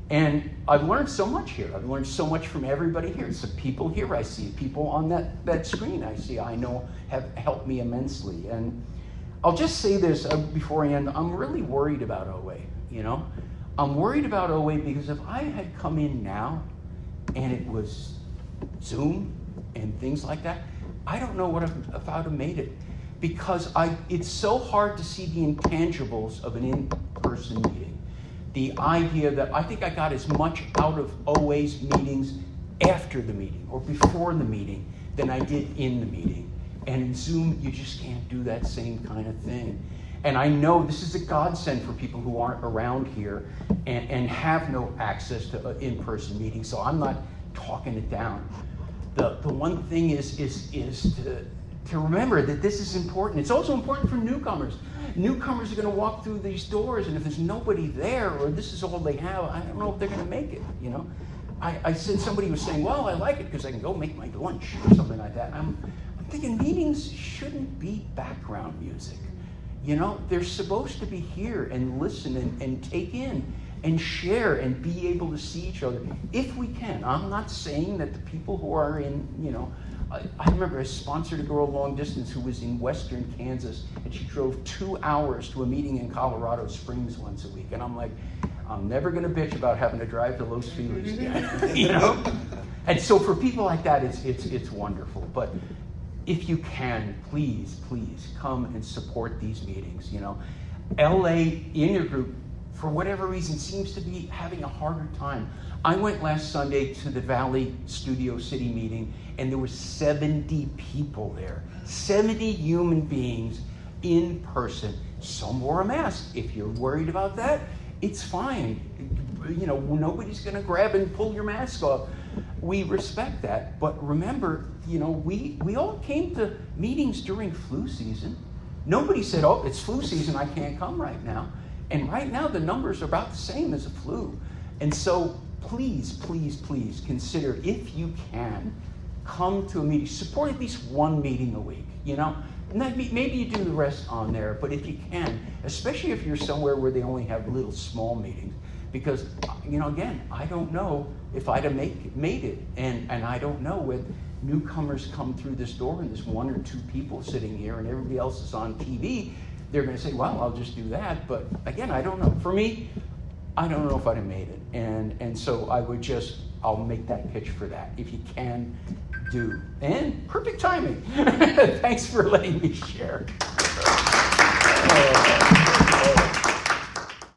and 0.10 0.50
I've 0.68 0.84
learned 0.84 1.08
so 1.08 1.26
much 1.26 1.52
here. 1.52 1.72
I've 1.76 1.86
learned 1.86 2.08
so 2.08 2.26
much 2.26 2.48
from 2.48 2.66
everybody 2.66 3.12
here. 3.12 3.32
Some 3.32 3.52
people 3.52 3.88
here 3.88 4.16
I 4.16 4.24
see, 4.24 4.50
people 4.58 4.88
on 4.88 5.08
that, 5.10 5.46
that 5.46 5.68
screen 5.68 6.04
I 6.04 6.16
see, 6.16 6.40
I 6.40 6.56
know 6.56 6.88
have 7.10 7.32
helped 7.36 7.68
me 7.68 7.80
immensely. 7.80 8.48
And 8.50 8.84
I'll 9.44 9.56
just 9.56 9.82
say 9.82 9.98
this 9.98 10.26
uh, 10.26 10.38
before 10.38 10.84
I 10.84 10.94
end. 10.94 11.10
I'm 11.10 11.36
really 11.36 11.62
worried 11.62 12.02
about 12.02 12.28
OA, 12.28 12.58
you 12.90 13.04
know? 13.04 13.26
I'm 13.78 13.96
worried 13.96 14.26
about 14.26 14.50
OA 14.50 14.78
because 14.80 15.10
if 15.10 15.20
I 15.28 15.44
had 15.44 15.78
come 15.78 16.00
in 16.00 16.24
now 16.24 16.64
and 17.36 17.54
it 17.54 17.66
was 17.68 18.16
Zoom 18.82 19.32
and 19.76 20.00
things 20.00 20.24
like 20.24 20.44
that, 20.44 20.62
I 21.06 21.20
don't 21.20 21.36
know 21.36 21.50
what 21.50 21.64
if, 21.64 21.72
if 21.94 22.08
I 22.10 22.18
would 22.18 22.26
have 22.26 22.34
made 22.34 22.60
it. 22.60 22.72
Because 23.20 23.76
I, 23.76 23.96
it's 24.08 24.30
so 24.30 24.58
hard 24.58 24.98
to 24.98 25.04
see 25.04 25.26
the 25.26 25.54
intangibles 25.54 26.42
of 26.44 26.56
an 26.56 26.64
in 26.64 26.88
person 27.22 27.62
meeting 27.62 27.90
the 28.54 28.74
idea 28.80 29.32
that 29.32 29.54
I 29.54 29.62
think 29.64 29.84
I 29.84 29.90
got 29.90 30.12
as 30.12 30.28
much 30.28 30.64
out 30.80 30.98
of 30.98 31.12
OA's 31.28 31.82
meetings 31.82 32.34
after 32.82 33.22
the 33.22 33.34
meeting 33.34 33.68
or 33.72 33.80
before 33.80 34.34
the 34.34 34.44
meeting 34.44 34.86
than 35.16 35.30
I 35.30 35.40
did 35.40 35.78
in 35.78 36.00
the 36.00 36.06
meeting. 36.06 36.52
And 36.88 37.02
in 37.02 37.16
Zoom, 37.16 37.60
you 37.62 37.72
just 37.72 38.02
can't 38.02 38.28
do 38.30 38.44
that 38.44 38.66
same 38.66 39.00
kind 39.04 39.28
of 39.28 39.38
thing. 39.38 39.82
And 40.24 40.38
I 40.38 40.50
know 40.50 40.84
this 40.84 41.04
is 41.04 41.16
a 41.16 41.20
godsend 41.20 41.84
for 41.84 41.94
people 41.94 42.20
who 42.20 42.40
aren't 42.40 42.64
around 42.64 43.08
here 43.08 43.46
and, 43.86 44.10
and 44.10 44.30
have 44.30 44.70
no 44.70 44.94
access 45.00 45.46
to 45.52 45.70
uh, 45.70 45.74
in 45.76 46.04
person 46.04 46.42
meetings. 46.42 46.68
So 46.68 46.82
I'm 46.82 47.00
not 47.00 47.18
talking 47.54 47.94
it 47.94 48.10
down. 48.10 48.48
The, 49.20 49.38
the 49.42 49.54
one 49.54 49.84
thing 49.84 50.12
is, 50.12 50.40
is, 50.40 50.74
is 50.74 51.16
to, 51.16 51.46
to 51.92 52.00
remember 52.00 52.42
that 52.42 52.62
this 52.62 52.80
is 52.80 52.96
important. 52.96 53.40
It's 53.40 53.52
also 53.52 53.74
important 53.74 54.10
for 54.10 54.16
newcomers 54.16 54.76
newcomers 55.16 55.72
are 55.72 55.76
going 55.76 55.88
to 55.88 55.94
walk 55.96 56.24
through 56.24 56.40
these 56.40 56.66
doors, 56.66 57.08
and 57.08 57.16
if 57.16 57.24
there's 57.24 57.40
nobody 57.40 57.88
there, 57.88 58.32
or 58.40 58.50
this 58.50 58.74
is 58.74 58.84
all 58.84 59.00
they 59.00 59.18
have, 59.18 59.44
I 59.46 59.60
don't 59.62 59.78
know 59.78 59.94
if 59.94 60.00
they're 60.00 60.08
going 60.08 60.20
to 60.20 60.26
make 60.26 60.54
it. 60.54 60.62
You 60.82 60.90
know, 60.92 61.08
I, 61.62 61.78
I 61.84 61.94
said 61.94 62.20
somebody 62.20 62.50
was 62.50 62.62
saying, 62.62 62.84
"Well, 62.84 63.08
I 63.08 63.14
like 63.14 63.40
it 63.40 63.46
because 63.46 63.66
I 63.66 63.72
can 63.72 63.82
go 63.82 63.94
make 63.94 64.16
my 64.16 64.30
lunch 64.36 64.76
or 64.86 64.96
something 64.96 65.18
like 65.18 65.36
that." 65.36 65.54
I'm, 65.54 65.78
I'm 66.18 66.26
thinking 66.26 66.58
meetings 66.58 67.12
shouldn't 67.12 67.80
be 67.80 68.06
background 68.16 68.82
music. 68.82 69.18
You 69.84 69.96
know, 69.96 70.20
they're 70.30 70.44
supposed 70.44 71.00
to 71.00 71.06
be 71.06 71.20
here 71.20 71.70
and 71.72 72.00
listen 72.00 72.36
and, 72.36 72.62
and 72.62 72.84
take 72.84 73.14
in 73.14 73.54
and 73.84 74.00
share 74.00 74.56
and 74.56 74.82
be 74.82 75.08
able 75.08 75.32
to 75.32 75.38
see 75.38 75.62
each 75.62 75.84
other 75.84 76.02
if 76.34 76.56
we 76.56 76.68
can. 76.68 77.04
I'm 77.04 77.30
not 77.30 77.50
saying 77.50 77.98
that 78.00 78.14
the 78.14 78.20
people 78.20 78.58
who 78.58 78.74
are 78.74 79.00
in, 79.00 79.28
you 79.42 79.52
know, 79.52 79.72
I, 80.12 80.22
I 80.40 80.50
remember 80.52 80.80
I 80.80 80.84
sponsored 80.84 81.40
a 81.40 81.44
girl 81.44 81.68
long 81.68 81.96
distance 81.96 82.32
who 82.32 82.42
was 82.42 82.62
in 82.62 82.80
western 82.80 83.32
Kansas, 83.38 83.84
and 84.04 84.14
she 84.14 84.24
drove 84.26 84.62
two 84.64 84.98
hours 85.04 85.50
to 85.50 85.64
a 85.64 85.66
meeting 85.66 85.98
in 85.98 86.10
Colorado 86.10 86.68
Springs 86.68 87.18
once 87.18 87.46
a 87.46 87.50
week. 87.50 87.68
And 87.72 87.82
I'm 87.82 87.96
like, 87.96 88.12
I'm 88.68 88.88
never 88.88 89.12
going 89.12 89.24
to 89.24 89.30
bitch 89.30 89.56
about 89.56 89.78
having 89.78 90.00
to 90.00 90.06
drive 90.06 90.38
to 90.38 90.46
Los 90.46 90.70
Feliz 90.70 91.14
again, 91.18 91.76
you 91.76 91.90
know? 91.90 92.22
And 92.88 93.00
so 93.00 93.20
for 93.20 93.36
people 93.36 93.66
like 93.66 93.84
that, 93.84 94.04
it's, 94.04 94.24
it's, 94.26 94.46
it's 94.46 94.72
wonderful. 94.72 95.30
But 95.34 95.54
if 96.26 96.50
you 96.50 96.58
can, 96.58 97.16
please, 97.30 97.80
please 97.88 98.34
come 98.40 98.66
and 98.66 98.84
support 98.84 99.40
these 99.40 99.66
meetings. 99.66 100.12
You 100.12 100.22
know, 100.22 100.40
LA 100.98 101.62
Intergroup, 101.74 102.34
for 102.74 102.90
whatever 102.90 103.28
reason, 103.28 103.58
seems 103.58 103.94
to 103.94 104.02
be 104.02 104.28
having 104.28 104.64
a 104.64 104.68
harder 104.68 105.08
time. 105.18 105.50
I 105.84 105.96
went 105.96 106.24
last 106.24 106.52
Sunday 106.52 106.94
to 106.96 107.10
the 107.10 107.22
Valley 107.22 107.76
Studio 107.86 108.38
City 108.38 108.70
meeting, 108.70 109.14
and 109.38 109.52
there 109.52 109.58
were 109.58 109.68
70 109.68 110.70
people 110.78 111.34
there. 111.34 111.64
70 111.86 112.52
human 112.52 113.02
beings 113.02 113.62
in 114.04 114.40
person. 114.54 114.94
Some 115.20 115.62
wore 115.62 115.82
a 115.82 115.86
mask. 115.86 116.36
If 116.36 116.56
you're 116.56 116.70
worried 116.70 117.10
about 117.10 117.36
that, 117.38 117.62
it's 118.02 118.24
fine. 118.24 118.80
You 119.48 119.68
know, 119.68 119.80
nobody's 119.80 120.42
going 120.42 120.56
to 120.56 120.62
grab 120.62 120.96
and 120.96 121.14
pull 121.14 121.34
your 121.34 121.44
mask 121.44 121.84
off. 121.84 122.10
We 122.62 122.84
respect 122.84 123.42
that. 123.42 123.80
But 123.80 124.06
remember, 124.06 124.66
you 124.88 125.00
know, 125.00 125.10
we, 125.10 125.58
we 125.64 125.76
all 125.76 126.00
came 126.00 126.36
to 126.36 126.58
meetings 126.78 127.22
during 127.22 127.52
flu 127.52 127.88
season. 127.88 128.38
Nobody 128.86 129.24
said, 129.24 129.44
oh, 129.44 129.64
it's 129.66 129.80
flu 129.80 130.02
season, 130.02 130.36
I 130.36 130.46
can't 130.46 130.78
come 130.80 131.02
right 131.02 131.22
now. 131.24 131.52
And 131.92 132.12
right 132.12 132.32
now, 132.32 132.48
the 132.48 132.60
numbers 132.60 133.02
are 133.02 133.06
about 133.06 133.32
the 133.32 133.38
same 133.38 133.74
as 133.74 133.86
a 133.86 133.90
flu. 133.90 134.38
And 134.80 134.94
so, 134.94 135.40
please, 135.62 136.14
please, 136.14 136.56
please 136.56 137.02
consider 137.06 137.60
if 137.64 137.96
you 137.96 138.14
can 138.32 138.74
come 139.26 139.68
to 139.68 139.80
a 139.80 139.84
meeting, 139.84 140.08
support 140.08 140.52
at 140.52 140.60
least 140.60 140.84
one 140.86 141.22
meeting 141.22 141.56
a 141.56 141.60
week. 141.60 141.86
You 142.04 142.18
know, 142.18 142.36
maybe 142.74 143.38
you 143.38 143.46
do 143.46 143.64
the 143.64 143.72
rest 143.72 144.06
on 144.10 144.32
there, 144.32 144.58
but 144.60 144.72
if 144.72 144.86
you 144.88 144.98
can, 145.12 145.46
especially 145.64 146.12
if 146.12 146.26
you're 146.26 146.36
somewhere 146.36 146.76
where 146.76 146.92
they 146.92 147.04
only 147.04 147.26
have 147.26 147.48
little 147.48 147.72
small 147.72 148.16
meetings, 148.16 148.56
because 148.92 149.26
you 149.68 149.80
know, 149.80 149.88
again, 149.88 150.22
I 150.32 150.46
don't 150.46 150.72
know 150.72 151.12
if 151.36 151.48
I'd 151.48 151.64
have 151.64 151.76
make, 151.76 152.16
made 152.16 152.44
it, 152.44 152.60
and 152.78 153.10
and 153.12 153.24
I 153.24 153.38
don't 153.38 153.62
know 153.62 153.78
when 153.78 154.16
newcomers 154.42 155.08
come 155.14 155.34
through 155.34 155.56
this 155.56 155.74
door 155.74 156.00
and 156.02 156.10
there's 156.10 156.26
one 156.26 156.50
or 156.50 156.58
two 156.60 156.80
people 156.92 157.22
sitting 157.22 157.58
here 157.58 157.78
and 157.78 157.88
everybody 157.88 158.18
else 158.18 158.42
is 158.42 158.54
on 158.54 158.74
TV. 158.76 159.34
They're 159.72 159.84
going 159.84 159.96
to 159.96 160.02
say, 160.02 160.14
"Well, 160.14 160.40
I'll 160.42 160.56
just 160.56 160.76
do 160.76 160.88
that." 160.90 161.28
But 161.28 161.46
again, 161.66 161.92
I 161.92 162.02
don't 162.02 162.20
know. 162.20 162.36
For 162.42 162.52
me, 162.54 162.90
I 163.58 163.68
don't 163.68 163.88
know 163.88 163.98
if 163.98 164.08
I'd 164.08 164.18
have 164.18 164.26
made 164.26 164.50
it, 164.50 164.60
and 164.74 165.16
and 165.20 165.38
so 165.38 165.70
I 165.70 165.82
would 165.82 166.02
just 166.02 166.38
I'll 166.64 166.78
make 166.78 167.08
that 167.08 167.32
pitch 167.32 167.50
for 167.50 167.68
that. 167.68 167.92
If 167.98 168.12
you 168.12 168.20
can, 168.36 168.76
do. 169.32 169.62
And 169.82 170.28
perfect 170.28 170.60
timing. 170.60 171.02
Thanks 171.82 172.06
for 172.06 172.30
letting 172.30 172.60
me 172.60 172.74
share. 172.74 173.26
Uh, 174.92 175.76